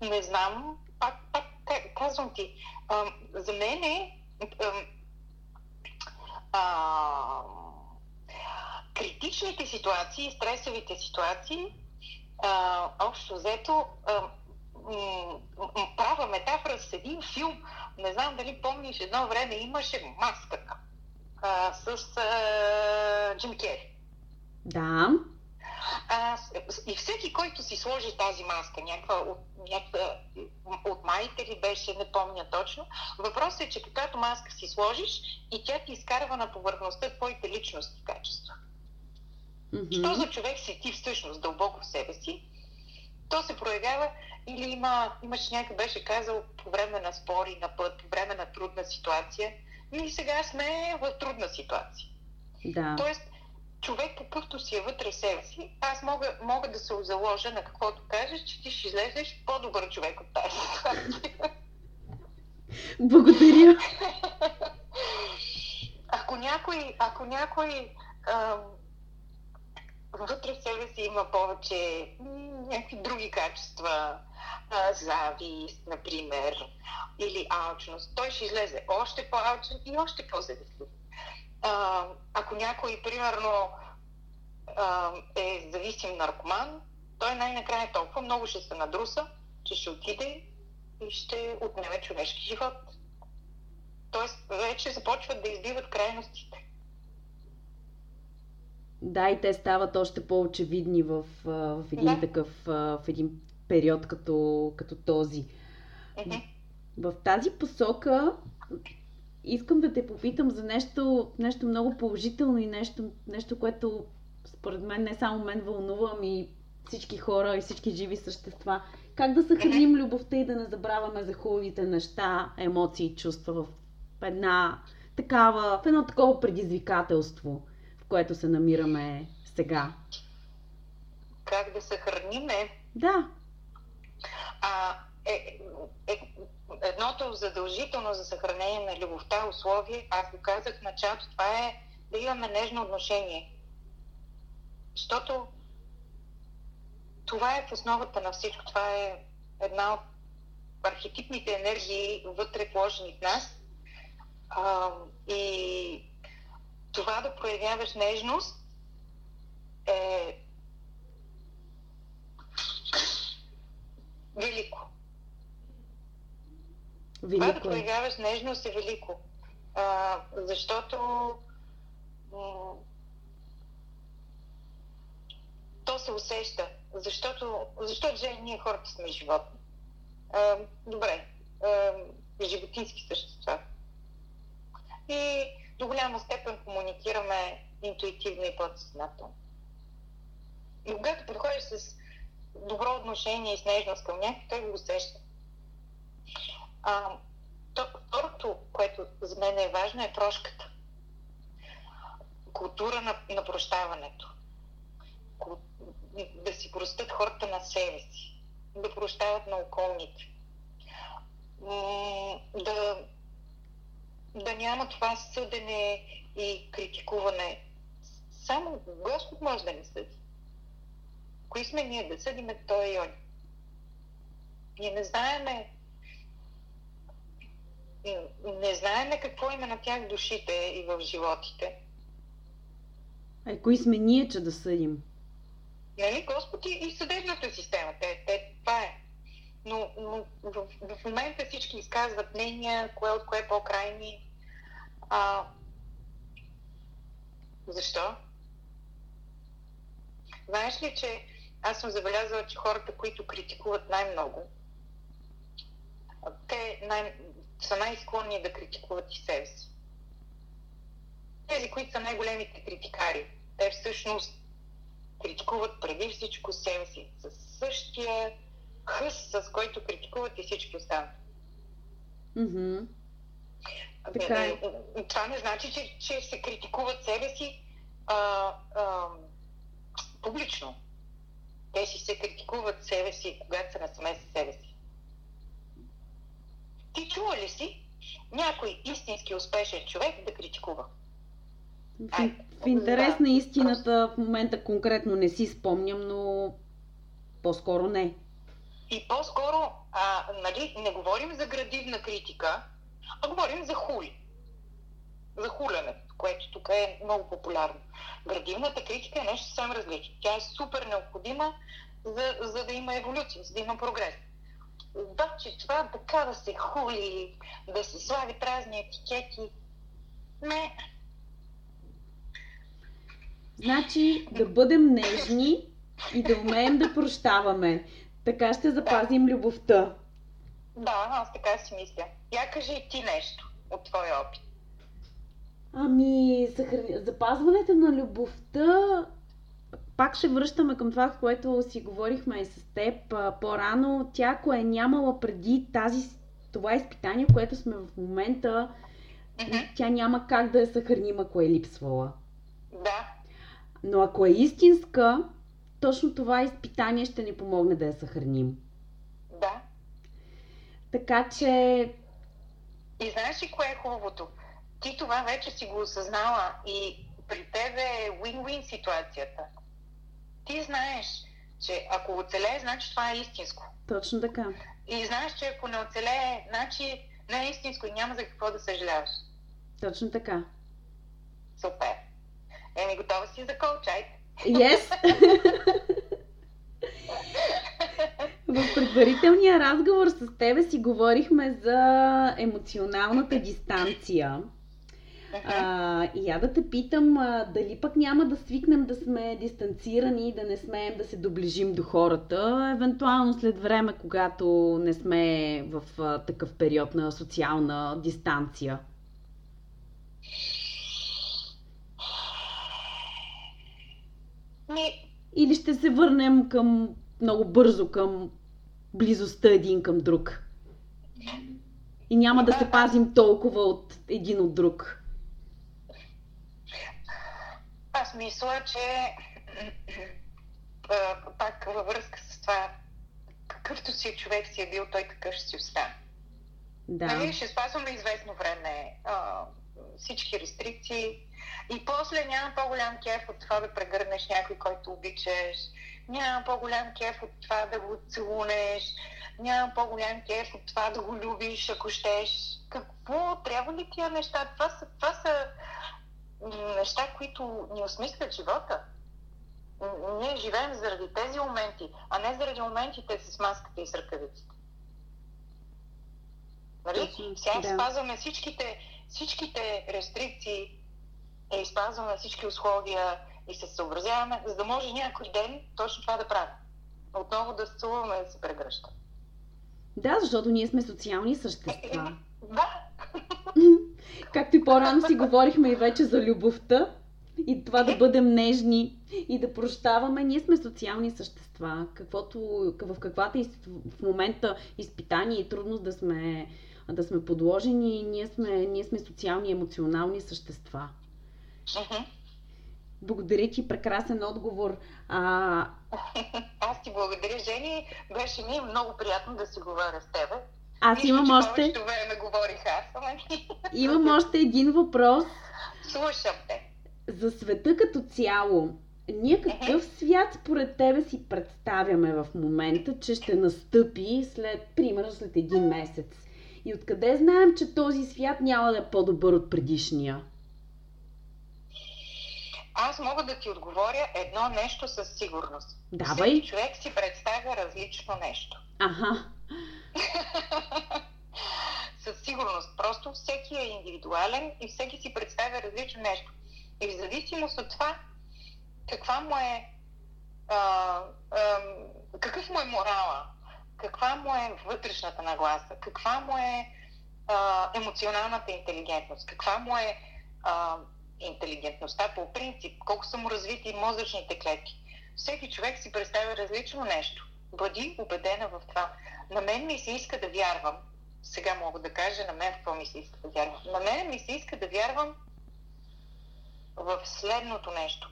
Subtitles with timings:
[0.00, 0.78] не знам.
[0.98, 1.44] Пак, пак
[1.96, 2.54] казвам ти.
[2.88, 4.22] Ам, за мен е
[8.94, 11.74] критичните ситуации, стресовите ситуации,
[12.38, 14.22] а, общо взето, а,
[15.96, 17.62] права метафора с един филм.
[17.98, 20.76] Не знам дали помниш, едно време имаше маската
[21.42, 23.95] а, с а, Джим Кери.
[24.66, 25.10] Да.
[26.08, 26.38] А,
[26.86, 29.38] и всеки, който си сложи тази маска, някаква от,
[29.70, 30.16] някаква,
[30.84, 32.86] от майите ли беше, не помня точно,
[33.18, 38.04] въпросът е, че когато маска си сложиш и тя ти изкарва на повърхността твоите личности
[38.04, 38.54] качества.
[39.74, 39.98] Mm-hmm.
[39.98, 42.42] Що за човек си ти всъщност дълбоко в себе си,
[43.28, 44.08] то се проявява
[44.46, 48.46] или има, имаш някой беше казал по време на спори, на път, по време на
[48.46, 49.52] трудна ситуация,
[49.92, 52.08] и сега сме в трудна ситуация.
[52.64, 52.96] Да.
[52.98, 53.22] Тоест,
[53.80, 58.02] човек какъвто си е вътре себе си, аз мога, мога да се заложа на каквото
[58.08, 61.50] кажеш, че ти ще излезеш по-добър човек от тази ситуация.
[63.00, 63.78] Благодаря.
[66.08, 67.94] ако някой, ако някой
[68.28, 68.60] ам,
[70.12, 72.10] вътре в себе си има повече
[72.68, 74.18] някакви други качества,
[74.70, 76.54] а, завист, например,
[77.18, 80.88] или алчност, той ще излезе още по-алчен и още по-завистлив
[81.62, 82.04] а,
[82.34, 83.68] ако някой, примерно,
[84.76, 86.80] а, е зависим наркоман,
[87.18, 89.26] той най-накрая толкова много ще се надруса,
[89.64, 90.42] че ще отиде
[91.06, 92.74] и ще отнеме човешки живот.
[94.10, 96.66] Тоест, вече започват да избиват крайностите.
[99.02, 102.20] Да, и те стават още по-очевидни в, в един да.
[102.20, 105.44] такъв, в един период като, като този.
[106.16, 106.42] Mm-hmm.
[106.98, 108.36] В тази посока
[109.46, 114.04] искам да те попитам за нещо, нещо много положително и нещо, нещо, което
[114.44, 116.48] според мен не само мен вълнува, ами
[116.88, 118.82] всички хора и всички живи същества.
[119.14, 123.68] Как да съхраним любовта и да не забравяме за хубавите неща, емоции и чувства в
[124.22, 124.82] една
[125.16, 127.66] такава, в едно такова предизвикателство,
[127.98, 129.92] в което се намираме сега.
[131.44, 132.54] Как да съхраниме?
[132.94, 133.28] Да.
[134.60, 135.58] А, е,
[136.06, 136.35] е,
[136.82, 142.18] едното задължително за съхранение на любовта условие, аз го казах в началото, това е да
[142.18, 143.52] имаме нежно отношение.
[144.96, 145.46] Защото
[147.26, 148.64] това е в основата на всичко.
[148.64, 149.24] Това е
[149.60, 150.00] една от
[150.82, 153.56] архетипните енергии вътре вложени в нас.
[154.48, 154.90] А,
[155.28, 156.10] и
[156.92, 158.56] това да проявяваш нежност
[159.86, 160.38] е
[164.36, 164.95] велико.
[167.22, 167.40] Велико.
[167.40, 169.20] Това да проявяваш нежност е велико.
[169.74, 170.98] А, защото
[175.84, 176.68] то се усеща.
[176.94, 179.58] Защото, защото же ние хората сме животни.
[180.32, 180.56] А,
[180.86, 181.26] добре.
[181.64, 181.92] А,
[182.44, 183.58] животински същества.
[185.08, 185.46] И
[185.78, 189.34] до голяма степен комуникираме интуитивно и подсъзнателно.
[190.86, 191.96] И когато подходиш с
[192.54, 195.20] добро отношение и с нежност към някой, той го усеща.
[196.88, 197.18] А,
[197.74, 200.70] то, второто, което за мен е важно, е прошката.
[202.52, 204.32] Култура на, на прощаването.
[206.34, 208.42] Да си простят хората на себе си.
[208.76, 210.28] Да прощават на околните.
[212.64, 213.06] Да,
[214.34, 216.04] да няма това съдене
[216.36, 217.64] и критикуване.
[218.30, 220.16] Само Господ може да ни съди.
[221.48, 223.12] Кои сме ние да съдиме той и он?
[224.78, 225.75] Ние не знаеме
[228.60, 231.76] не знаеме какво има на тях душите и в животите.
[233.46, 235.02] А кои сме ние, че да съдим?
[235.98, 237.92] Нали, Господи, и съдебната система.
[238.00, 239.00] Те, те, това е.
[239.64, 244.30] Но, но в, в момента всички изказват мнения, кое от кое е по-крайни.
[245.10, 245.46] А,
[247.66, 248.16] защо?
[250.48, 251.22] Знаеш ли, че
[251.62, 254.42] аз съм забелязала, че хората, които критикуват най-много,
[256.48, 257.14] те най-
[257.60, 259.68] са най-склонни да критикуват и себе си.
[261.48, 263.30] тези, които са най-големите критикари.
[263.58, 264.34] Те всъщност
[265.22, 268.32] критикуват преди всичко себе си, с същия
[268.86, 271.10] хъс, с който критикуват и всички останали.
[272.36, 272.86] Mm-hmm.
[274.12, 274.60] Така е.
[275.08, 277.62] Това не значи, че, че се критикуват себе си
[278.06, 278.16] а,
[278.74, 279.08] а,
[280.22, 280.74] публично.
[281.72, 284.65] Те си се критикуват себе си, когато са насаме с себе си.
[286.96, 287.82] Ти чува ли си
[288.32, 290.84] някой истински успешен човек да критикува?
[292.00, 292.30] В,
[292.62, 296.52] в интерес на истината в момента конкретно не си спомням, но
[297.42, 298.14] по-скоро не.
[298.90, 302.62] И по-скоро, а, нали, не говорим за градивна критика,
[303.22, 304.16] а говорим за хули.
[305.36, 307.80] За хулянето, което тук е много популярно.
[308.26, 310.14] Градивната критика е нещо съвсем различно.
[310.22, 311.54] Тя е супер необходима,
[312.04, 314.14] за, за да има еволюция, за да има прогрес.
[314.96, 317.38] Обаче това така да се хули,
[317.74, 319.50] да се слави празни етикети,
[320.42, 320.76] не.
[323.56, 325.66] Значи да бъдем нежни
[326.14, 327.84] и да умеем да прощаваме.
[328.24, 329.94] Така ще запазим любовта.
[330.76, 332.04] Да, аз така си мисля.
[332.32, 334.42] Я кажи и ти нещо от твоя опит.
[335.72, 336.48] Ами,
[336.90, 339.06] запазването на любовта
[339.96, 344.10] пак ще връщаме към това, което си говорихме и с теб по-рано.
[344.14, 346.08] Тя, ако е нямала преди тази,
[346.52, 348.74] това изпитание, което сме в момента,
[349.38, 349.68] mm-hmm.
[349.76, 352.12] тя няма как да я съхраним, ако е липсвала.
[352.72, 353.08] Да.
[353.84, 355.24] Но ако е истинска,
[355.80, 358.56] точно това изпитание ще ни помогне да я съхраним.
[359.40, 359.60] Да.
[360.92, 361.48] Така че...
[363.00, 364.28] И знаеш ли кое е хубавото?
[364.80, 369.42] Ти това вече си го осъзнала и при тебе е win-win ситуацията.
[370.46, 371.06] Ти знаеш,
[371.66, 373.64] че ако оцелее, значи това е истинско.
[373.88, 374.46] Точно така.
[374.88, 378.58] И знаеш, че ако не оцелее, значи не е истинско и няма за какво да
[378.58, 379.10] съжаляваш.
[379.80, 380.44] Точно така.
[381.60, 381.94] Супер.
[382.76, 384.06] Еми, готова си за колчайт?
[384.46, 384.80] Yes!
[388.48, 394.42] В предварителния разговор с тебе си говорихме за емоционалната дистанция.
[395.44, 400.34] А, и я да те питам, а, дали пък няма да свикнем да сме дистанцирани
[400.34, 405.82] да не смеем да се доближим до хората, евентуално след време, когато не сме в
[405.98, 408.78] а, такъв период на социална дистанция?
[414.68, 415.10] Ми...
[415.36, 416.88] Или ще се върнем към
[417.20, 418.30] много бързо към
[418.94, 420.42] близостта един към друг?
[422.10, 425.02] И няма да се пазим толкова от един от друг.
[427.92, 429.14] Аз мисля, че
[431.38, 432.70] пак във връзка с това,
[433.48, 435.94] какъвто си човек си е бил, той такъв ще си остане.
[436.88, 437.06] Да.
[437.06, 439.44] Нали, ще спазваме известно време а,
[439.98, 441.20] всички рестрикции
[441.74, 445.56] и после няма по-голям кеф от това да прегърнеш някой, който обичаш,
[446.08, 448.82] няма по-голям кеф от това да го целунеш,
[449.38, 452.30] няма по-голям кеф от това да го любиш, ако щеш.
[452.70, 453.36] Какво?
[453.44, 454.50] Трябва ли тия неща?
[454.54, 455.46] Това са, това са
[456.76, 458.80] неща, които ни осмислят живота.
[460.20, 464.54] Ние живеем заради тези моменти, а не заради моментите с маската и с ръкавиците.
[466.84, 467.34] Нали?
[467.36, 467.68] Сега да.
[467.68, 468.78] спазваме всичките,
[469.08, 470.78] всичките рестрикции
[471.60, 473.18] и спазваме всички условия
[473.48, 476.54] и се съобразяваме, за да може някой ден точно това да правим.
[477.14, 478.88] Отново да се целуваме да се прегръща.
[479.96, 482.16] Да, защото ние сме социални същества.
[482.42, 482.82] Да.
[484.32, 486.90] Както и по-рано си говорихме и вече за любовта
[487.46, 488.98] и това да бъдем нежни
[489.28, 490.24] и да прощаваме.
[490.24, 491.86] Ние сме социални същества.
[491.94, 492.38] Каквото,
[492.82, 493.44] в каквато
[493.98, 496.46] в момента изпитание и трудност да сме,
[496.92, 500.88] да сме подложени, ние сме, ние сме социални, емоционални същества.
[503.02, 504.76] Благодаря ти, прекрасен отговор.
[505.08, 505.20] А...
[506.60, 507.86] Аз ти благодаря, Жени.
[508.12, 510.42] Беше ми много приятно да си говоря с тебе.
[510.80, 511.62] Аз Нищо, имам още...
[511.62, 512.84] време говорих аз.
[513.74, 515.24] Имам още един въпрос.
[515.88, 516.62] Слушам те.
[517.08, 518.74] За света като цяло.
[519.14, 525.36] Ние какъв свят според тебе си представяме в момента, че ще настъпи след, примерно след
[525.36, 526.06] един месец?
[526.64, 530.20] И откъде знаем, че този свят няма да е по-добър от предишния?
[532.74, 535.76] Аз мога да ти отговоря едно нещо със сигурност.
[535.92, 536.30] Давай.
[536.30, 538.60] Всеки човек си представя различно нещо.
[538.78, 539.24] Ага.
[541.98, 542.76] със сигурност.
[542.76, 546.32] Просто всеки е индивидуален и всеки си представя различно нещо.
[546.80, 547.98] И в зависимост от това,
[548.90, 549.70] каква му е,
[550.48, 550.56] а,
[551.30, 551.58] а,
[552.20, 553.26] какъв му е морала,
[553.76, 556.68] каква му е вътрешната нагласа, каква му е
[557.26, 559.98] а, емоционалната интелигентност, каква му е
[560.42, 560.76] а,
[561.20, 564.82] интелигентността по принцип, колко са му развити мозъчните клетки.
[565.16, 567.26] Всеки човек си представя различно нещо.
[567.52, 568.92] Бъди убедена в това.
[569.30, 570.76] На мен ми се иска да вярвам.
[571.22, 573.62] Сега мога да кажа на мен какво ми се иска да вярвам.
[573.72, 575.14] На мен ми се иска да вярвам
[576.76, 578.10] в следното нещо.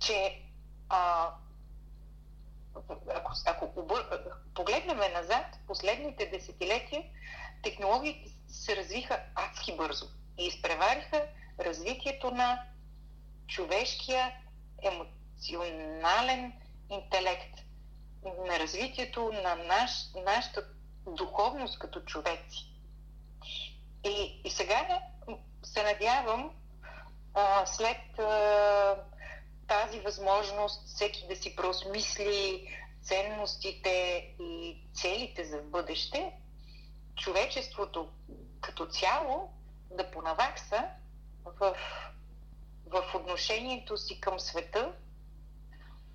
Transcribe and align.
Че 0.00 0.42
а, 0.88 1.30
ако, 3.14 3.32
ако 3.46 3.72
погледнем 4.54 4.98
назад, 5.12 5.46
последните 5.66 6.26
десетилетия, 6.26 7.04
технологиите 7.62 8.30
се 8.48 8.76
развиха 8.76 9.22
адски 9.34 9.76
бързо 9.76 10.06
и 10.38 10.46
изпревариха 10.46 11.26
развитието 11.60 12.30
на 12.30 12.62
човешкия 13.46 14.32
емоционален 14.82 16.52
интелект, 16.90 17.65
на 18.46 18.58
развитието 18.58 19.32
на 19.32 19.54
наш, 19.54 19.90
нашата 20.24 20.64
духовност 21.06 21.78
като 21.78 22.00
човеци. 22.00 22.72
И, 24.04 24.40
и 24.44 24.50
сега 24.50 25.00
се 25.62 25.82
надявам, 25.82 26.50
а, 27.34 27.66
след 27.66 28.18
а, 28.18 28.96
тази 29.68 30.00
възможност 30.00 30.86
всеки 30.86 31.26
да 31.28 31.36
си 31.36 31.56
преосмисли 31.56 32.68
ценностите 33.02 33.90
и 34.40 34.78
целите 34.94 35.44
за 35.44 35.62
бъдеще, 35.62 36.32
човечеството 37.16 38.08
като 38.60 38.86
цяло 38.86 39.52
да 39.90 40.10
понавакса 40.10 40.84
в, 41.44 41.76
в 42.86 43.14
отношението 43.14 43.96
си 43.96 44.20
към 44.20 44.40
света 44.40 44.92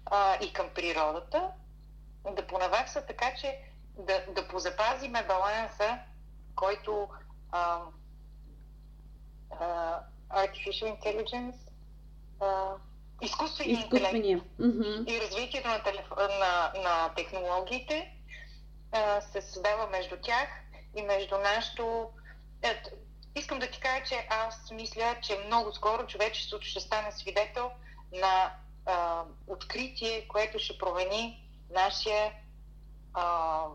а, 0.05 0.35
и 0.35 0.53
към 0.53 0.69
природата, 0.75 1.51
да 2.29 2.47
понавакса 2.47 3.05
така, 3.05 3.33
че 3.41 3.59
да, 3.97 4.25
да 4.35 4.47
позапазиме 4.47 5.23
баланса, 5.27 5.99
който 6.55 7.09
а, 7.51 7.81
а, 9.59 9.99
Artificial 10.29 10.99
Intelligence 10.99 11.55
а, 12.39 12.75
изкуствения, 13.21 13.79
интелект 13.79 14.13
mm-hmm. 14.59 15.09
и 15.09 15.21
развитието 15.21 15.67
на, 15.67 15.83
телеф... 15.83 16.05
на, 16.39 16.73
на 16.83 17.13
технологиите 17.15 18.13
а, 18.91 19.21
се 19.21 19.41
създава 19.41 19.87
между 19.87 20.15
тях 20.21 20.49
и 20.95 21.01
между 21.01 21.37
нашото... 21.37 22.09
Ето, 22.61 22.89
искам 23.35 23.59
да 23.59 23.71
ти 23.71 23.79
кажа, 23.79 24.05
че 24.05 24.27
аз 24.29 24.71
мисля, 24.71 25.15
че 25.21 25.43
много 25.45 25.73
скоро 25.73 26.07
човечеството 26.07 26.65
ще 26.65 26.79
стане 26.79 27.11
свидетел 27.11 27.71
на 28.13 28.53
а, 28.85 29.23
откритие, 29.47 30.27
което 30.27 30.59
ще 30.59 30.77
промени 30.77 31.50
нашия 31.73 32.33
а, 33.13 33.65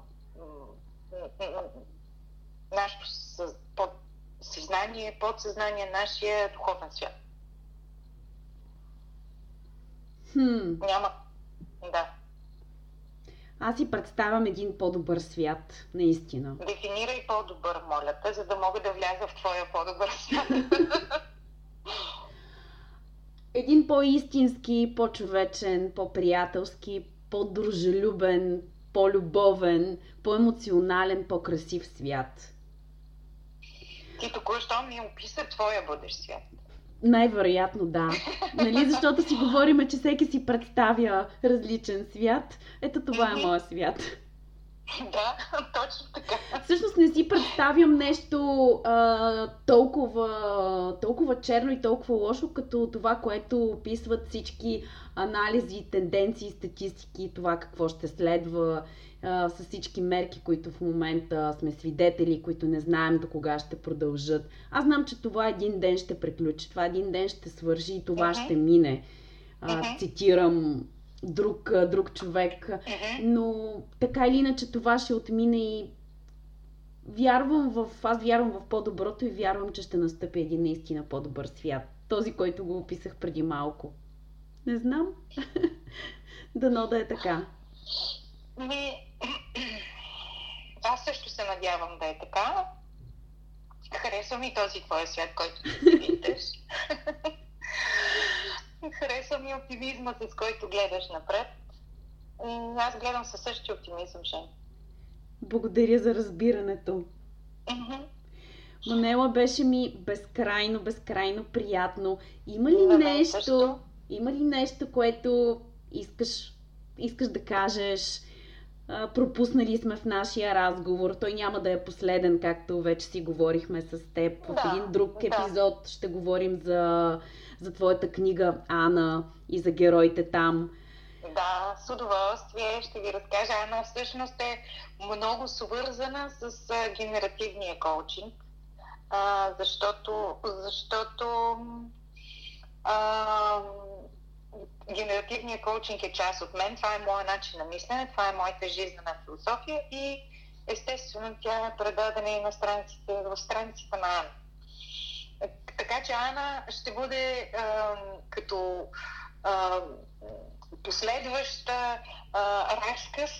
нашето 2.73 3.07
съзнание, 4.41 5.19
подсъзнание, 5.21 5.91
нашия 5.91 6.53
духовен 6.53 6.89
свят. 6.91 7.15
Хм. 10.33 10.87
Няма. 10.87 11.13
Да. 11.93 12.11
Аз 13.61 13.77
си 13.77 13.91
представям 13.91 14.47
един 14.47 14.79
по-добър 14.79 15.19
свят, 15.19 15.73
наистина. 15.95 16.55
Дефинирай 16.67 17.27
по-добър, 17.27 17.83
моля 17.89 18.15
те, 18.25 18.33
за 18.33 18.47
да 18.47 18.57
мога 18.57 18.81
да 18.81 18.93
вляза 18.93 19.27
в 19.27 19.35
твоя 19.35 19.73
по-добър 19.73 20.11
свят. 20.11 20.49
един 23.55 23.87
по-истински, 23.87 24.93
по-човечен, 24.97 25.93
по-приятелски, 25.97 27.07
по-дружелюбен, 27.31 28.63
по-любовен, 28.93 29.99
по-емоционален, 30.23 31.25
по-красив 31.29 31.87
свят. 31.87 32.53
Ти 34.21 34.33
току-що 34.33 34.75
ми 34.89 35.01
описа 35.01 35.47
твоя 35.51 35.83
бъдещ 35.87 36.23
свят. 36.23 36.43
Най-вероятно 37.03 37.87
да. 37.87 38.11
Нали? 38.55 38.91
Защото 38.91 39.29
си 39.29 39.35
говориме, 39.35 39.89
че 39.89 39.97
всеки 39.97 40.27
си 40.27 40.47
представя 40.47 41.27
различен 41.45 42.07
свят. 42.13 42.59
Ето 42.83 43.01
това 43.01 43.33
е 43.33 43.43
моят 43.43 43.69
свят. 43.69 44.03
Да, 45.13 45.37
точно 45.75 46.07
така. 46.15 46.35
Всъщност 46.65 46.97
не 46.97 47.09
си 47.09 47.29
представям 47.29 47.97
нещо 47.97 48.71
а, 48.85 49.49
толкова, 49.67 50.97
толкова 51.03 51.41
черно 51.41 51.73
и 51.73 51.81
толкова 51.81 52.15
лошо, 52.15 52.53
като 52.53 52.91
това, 52.93 53.15
което 53.15 53.65
описват 53.65 54.29
всички 54.29 54.83
анализи, 55.17 55.87
тенденции, 55.91 56.51
статистики, 56.51 57.33
това 57.35 57.59
какво 57.59 57.89
ще 57.89 58.09
следва, 58.09 58.83
а, 59.23 59.49
с 59.49 59.65
всички 59.65 60.01
мерки, 60.01 60.41
които 60.45 60.71
в 60.71 60.81
момента 60.81 61.55
сме 61.59 61.73
свидетели, 61.73 62.43
които 62.43 62.67
не 62.67 62.81
знаем 62.81 63.19
до 63.19 63.29
кога 63.29 63.59
ще 63.59 63.77
продължат. 63.77 64.49
Аз 64.71 64.85
знам, 64.85 65.05
че 65.05 65.23
това 65.23 65.49
един 65.49 65.81
ден 65.81 65.99
ще 65.99 66.21
приключи, 66.21 66.71
това 66.71 66.87
един 66.87 67.13
ден 67.13 67.29
ще 67.29 67.49
свърши 67.51 67.95
и 67.95 68.05
това 68.05 68.35
uh-huh. 68.35 68.45
ще 68.45 68.57
мине. 68.57 69.03
А, 69.61 69.83
uh-huh. 69.83 69.99
Цитирам 69.99 70.85
друг, 71.23 71.73
друг 71.91 72.15
човек. 72.15 72.67
Uh-huh. 72.67 73.21
Но 73.23 73.73
така 74.01 74.27
или 74.27 74.37
иначе 74.37 74.73
това 74.73 74.99
ще 74.99 75.15
отмине 75.15 75.57
и 75.57 75.91
вярвам 77.09 77.71
в, 77.71 77.87
аз 78.03 78.23
вярвам 78.23 78.51
в 78.51 78.69
по-доброто 78.69 79.25
и 79.25 79.31
вярвам, 79.31 79.73
че 79.73 79.83
ще 79.83 79.97
настъпи 79.97 80.41
един 80.41 80.63
наистина 80.63 81.09
по-добър 81.09 81.47
свят. 81.47 81.83
Този, 82.09 82.33
който 82.33 82.65
го 82.65 82.79
описах 82.79 83.17
преди 83.17 83.43
малко. 83.43 83.93
Не 84.67 84.79
знам. 84.79 85.07
Дано 86.55 86.87
да 86.87 86.99
е 86.99 87.09
така. 87.09 87.47
Ми, 88.59 88.93
аз 90.85 91.05
също 91.05 91.31
се 91.31 91.45
надявам 91.45 91.99
да 92.01 92.07
е 92.07 92.19
така. 92.19 92.65
Харесва 93.95 94.39
ми 94.39 94.55
този 94.55 94.83
твой 94.83 95.07
свят, 95.07 95.31
който 95.35 95.63
виждаш. 95.83 96.43
Харесва 98.93 99.39
ми 99.39 99.55
оптимизма, 99.55 100.15
с 100.31 100.35
който 100.35 100.69
гледаш 100.69 101.09
напред. 101.13 101.47
Аз 102.77 102.99
гледам 102.99 103.25
със 103.25 103.41
същия 103.41 103.75
оптимизъм, 103.75 104.21
Жен. 104.25 104.45
Благодаря 105.43 105.99
за 105.99 106.15
разбирането. 106.15 107.05
Манела 108.87 109.29
беше 109.29 109.65
ми 109.65 109.97
безкрайно, 109.99 110.81
безкрайно 110.81 111.45
приятно. 111.45 112.19
Има 112.47 112.71
ли 112.71 112.87
На 112.87 112.99
нещо, 112.99 113.33
също? 113.33 113.79
има 114.11 114.33
ли 114.33 114.41
нещо, 114.41 114.93
което 114.93 115.61
искаш, 115.93 116.53
искаш 116.99 117.29
да 117.29 117.45
кажеш? 117.45 118.21
пропуснали 119.15 119.77
сме 119.77 119.97
в 119.97 120.05
нашия 120.05 120.55
разговор. 120.55 121.15
Той 121.15 121.35
няма 121.35 121.61
да 121.61 121.71
е 121.71 121.85
последен, 121.85 122.41
както 122.41 122.83
вече 122.83 123.07
си 123.07 123.21
говорихме 123.21 123.83
с 123.83 123.99
теб. 124.15 124.47
Да, 124.47 124.55
в 124.55 124.73
един 124.73 124.93
друг 124.93 125.25
епизод 125.25 125.83
да. 125.83 125.89
ще 125.89 126.07
говорим 126.07 126.61
за, 126.65 127.21
за 127.61 127.73
твоята 127.73 128.13
книга 128.13 128.55
Ана 128.69 129.25
и 129.49 129.59
за 129.59 129.71
героите 129.71 130.31
там. 130.31 130.71
Да, 131.35 131.77
с 131.87 131.91
удоволствие 131.91 132.83
ще 132.83 133.01
ви 133.01 133.13
разкажа. 133.13 133.53
Ана 133.65 133.83
всъщност 133.83 134.43
е 134.43 134.63
много 135.17 135.49
свързана 135.49 136.31
с 136.31 136.73
генеративния 136.97 137.79
коучинг, 137.79 138.35
защото, 139.59 140.37
защото 140.45 141.57
генеративният 144.95 145.63
коучинг 145.63 146.03
е 146.03 146.13
част 146.13 146.43
от 146.43 146.55
мен. 146.55 146.77
Това 146.77 146.95
е 146.95 146.99
моят 146.99 147.27
начин 147.27 147.59
на 147.59 147.65
мислене, 147.65 148.11
това 148.11 148.29
е 148.29 148.37
моята 148.37 148.69
жизнена 148.69 149.15
философия 149.25 149.81
и 149.91 150.23
естествено 150.67 151.37
тя 151.43 151.67
е 151.67 151.77
предадена 151.77 152.31
и 152.31 152.41
на 152.41 152.53
страниците, 152.53 153.23
в 153.25 153.37
страниците 153.37 153.97
на 153.97 154.07
Ана. 154.07 154.31
Така 155.79 156.03
че 156.07 156.13
Ана 156.13 156.65
ще 156.69 156.93
бъде 156.93 157.53
а, 157.59 157.95
като 158.31 158.87
а, 159.43 159.81
последваща 160.83 161.99
а, 162.33 162.77
разказ, 162.77 163.31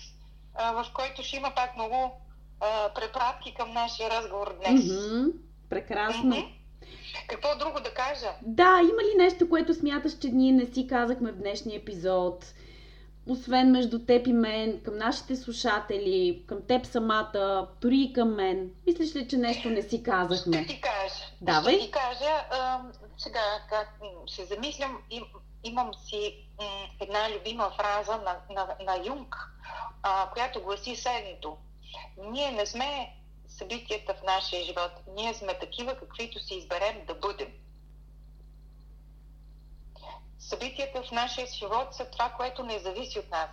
а, 0.55 0.83
в 0.83 0.93
който 0.93 1.23
ще 1.23 1.37
има 1.37 1.51
пак 1.55 1.75
много 1.75 2.21
а, 2.59 2.93
препратки 2.93 3.53
към 3.53 3.73
нашия 3.73 4.09
разговор 4.09 4.55
днес. 4.57 4.81
Mm-hmm. 4.81 5.31
Прекрасно. 5.69 6.35
Mm-hmm. 6.35 6.53
Какво 7.27 7.57
друго 7.57 7.79
да 7.79 7.93
кажа? 7.93 8.27
Да, 8.41 8.79
има 8.81 9.03
ли 9.03 9.23
нещо, 9.23 9.49
което 9.49 9.73
смяташ, 9.73 10.17
че 10.17 10.27
ние 10.27 10.51
не 10.51 10.65
си 10.65 10.87
казахме 10.87 11.31
в 11.31 11.37
днешния 11.37 11.77
епизод? 11.77 12.45
Освен 13.29 13.71
между 13.71 14.05
теб 14.05 14.27
и 14.27 14.33
мен, 14.33 14.81
към 14.85 14.97
нашите 14.97 15.35
слушатели, 15.35 16.43
към 16.47 16.61
теб 16.67 16.85
самата, 16.85 17.67
дори 17.81 18.01
и 18.01 18.13
към 18.13 18.35
мен. 18.35 18.71
Мислиш 18.87 19.15
ли, 19.15 19.27
че 19.27 19.37
нещо 19.37 19.69
не 19.69 19.81
си 19.81 20.03
казахме? 20.03 20.63
Ще 20.63 20.75
ти 20.75 20.81
кажа. 20.81 21.25
Давай. 21.41 21.75
Ще 21.75 21.85
ти 21.85 21.91
кажа. 21.91 22.45
А, 22.51 22.81
сега, 23.17 23.43
как 23.69 23.99
се 24.27 24.45
замислям, 24.45 25.01
им, 25.09 25.23
имам 25.63 25.91
си 25.93 26.47
м, 26.59 26.65
една 26.99 27.29
любима 27.35 27.71
фраза 27.77 28.17
на, 28.17 28.35
на, 28.49 28.75
на 28.85 29.07
Юнг, 29.07 29.35
а, 30.03 30.29
която 30.33 30.63
гласи 30.63 30.95
следното. 30.95 31.57
Ние 32.31 32.51
не 32.51 32.65
сме 32.65 33.13
събитията 33.47 34.13
в 34.13 34.23
нашия 34.23 34.63
живот. 34.63 34.91
Ние 35.15 35.33
сме 35.33 35.59
такива, 35.59 35.95
каквито 35.95 36.39
си 36.39 36.55
изберем 36.55 37.05
да 37.07 37.13
бъдем. 37.13 37.47
Събитията 40.49 41.03
в 41.03 41.11
нашия 41.11 41.47
живот 41.47 41.95
са 41.95 42.05
това, 42.05 42.29
което 42.29 42.63
не 42.63 42.79
зависи 42.79 43.19
от 43.19 43.31
нас. 43.31 43.49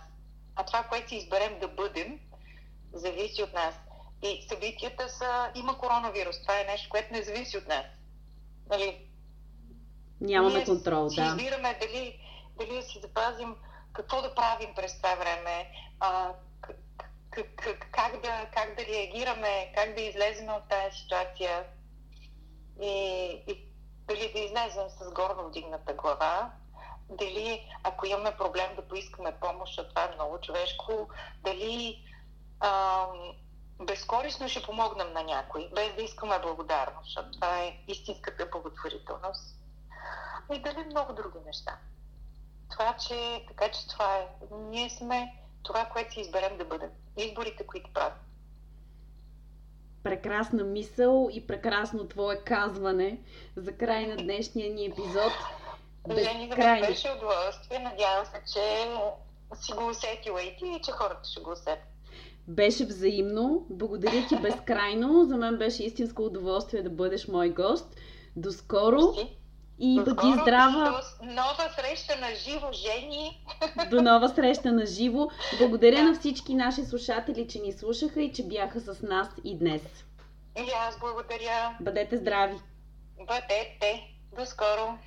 А 0.55 0.65
това, 0.65 0.83
което 0.83 1.09
си 1.09 1.15
изберем 1.15 1.59
да 1.59 1.67
бъдем, 1.67 2.19
зависи 2.93 3.43
от 3.43 3.53
нас. 3.53 3.75
И 4.23 4.45
събитията 4.49 5.09
са... 5.09 5.51
Има 5.55 5.77
коронавирус. 5.77 6.41
Това 6.41 6.61
е 6.61 6.63
нещо, 6.63 6.89
което 6.89 7.13
не 7.13 7.23
зависи 7.23 7.57
от 7.57 7.67
нас. 7.67 7.85
Нали? 8.69 9.07
Нямаме 10.21 10.55
Ние 10.55 10.65
контрол, 10.65 11.07
да. 11.07 11.25
избираме 11.25 11.77
дали, 11.81 12.19
дали 12.57 12.75
да 12.75 12.81
си 12.81 12.99
запазим 12.99 13.55
какво 13.93 14.21
да 14.21 14.35
правим 14.35 14.75
през 14.75 14.97
това 14.97 15.15
време, 15.15 15.71
а, 15.99 16.33
как, 16.61 16.75
как, 17.55 17.89
как, 17.91 18.21
да, 18.21 18.49
как 18.53 18.75
да 18.75 18.85
реагираме, 18.85 19.71
как 19.75 19.95
да 19.95 20.01
излезем 20.01 20.49
от 20.49 20.69
тази 20.69 20.97
ситуация 20.97 21.63
и, 22.81 22.89
и 23.47 23.67
дали 24.07 24.31
да 24.33 24.39
излезем 24.39 24.89
с 24.89 25.11
горно 25.11 25.47
вдигната 25.47 25.93
глава, 25.93 26.51
дали 27.09 27.71
ако 27.83 28.05
имаме 28.05 28.37
проблем 28.37 28.75
да 28.75 28.87
поискаме 28.87 29.39
помощ, 29.41 29.71
защото 29.71 29.89
това 29.89 30.03
е 30.03 30.15
много 30.15 30.39
човешко, 30.41 31.09
дали 31.43 32.03
ам, 32.59 33.33
безкорисно 33.81 34.49
ще 34.49 34.63
помогнем 34.63 35.13
на 35.13 35.23
някой, 35.23 35.69
без 35.75 35.95
да 35.95 36.01
искаме 36.01 36.39
благодарност, 36.39 37.05
защото 37.05 37.31
това 37.31 37.59
е 37.59 37.79
истинската 37.87 38.45
благотворителност. 38.51 39.55
И 40.53 40.61
дали 40.61 40.85
много 40.85 41.13
други 41.13 41.37
неща. 41.45 41.77
Това, 42.71 42.95
че, 43.07 43.45
така 43.47 43.71
че 43.71 43.87
това 43.87 44.17
е. 44.17 44.27
Ние 44.51 44.89
сме 44.89 45.33
това, 45.63 45.85
което 45.85 46.13
си 46.13 46.21
изберем 46.21 46.57
да 46.57 46.65
бъдем. 46.65 46.89
Изборите, 47.17 47.67
които 47.67 47.93
правим. 47.93 48.17
Прекрасна 50.03 50.63
мисъл 50.63 51.29
и 51.31 51.47
прекрасно 51.47 52.07
твое 52.07 52.43
казване 52.43 53.19
за 53.55 53.77
край 53.77 54.07
на 54.07 54.15
днешния 54.15 54.73
ни 54.73 54.85
епизод. 54.85 55.31
Жени, 56.09 56.47
Безкрайно. 56.47 56.87
беше 56.87 57.11
удоволствие. 57.17 57.79
Надявам 57.79 58.25
се, 58.25 58.53
че 58.53 58.87
си 59.61 59.73
го 59.73 59.87
усетила 59.87 60.43
и 60.43 60.55
ти, 60.57 60.65
и 60.65 60.81
че 60.85 60.91
хората 60.91 61.29
ще 61.29 61.41
го 61.41 61.51
усетят. 61.51 61.79
Беше 62.47 62.85
взаимно. 62.85 63.65
Благодаря 63.69 64.27
ти 64.27 64.35
безкрайно. 64.35 65.25
За 65.25 65.37
мен 65.37 65.57
беше 65.57 65.83
истинско 65.83 66.21
удоволствие 66.21 66.83
да 66.83 66.89
бъдеш 66.89 67.27
мой 67.27 67.49
гост. 67.49 67.95
До 68.35 68.51
скоро 68.51 68.99
и 69.79 69.95
До 69.95 70.03
бъди 70.03 70.17
скоро, 70.17 70.41
здрава. 70.41 71.01
До 71.19 71.25
нова 71.25 71.69
среща 71.75 72.15
на 72.15 72.35
живо, 72.35 72.67
Жени. 72.71 73.45
До 73.89 74.01
нова 74.01 74.29
среща 74.29 74.71
на 74.71 74.85
живо. 74.85 75.29
Благодаря 75.59 76.03
на 76.03 76.13
всички 76.19 76.55
наши 76.55 76.85
слушатели, 76.85 77.47
че 77.47 77.59
ни 77.59 77.73
слушаха 77.73 78.21
и 78.21 78.33
че 78.33 78.43
бяха 78.43 78.79
с 78.79 79.01
нас 79.01 79.27
и 79.43 79.57
днес. 79.57 79.81
И 80.57 80.71
аз 80.87 80.99
благодаря. 80.99 81.77
Бъдете 81.81 82.17
здрави! 82.17 82.55
Бъдете. 83.17 84.09
До 84.37 84.45
скоро. 84.45 84.97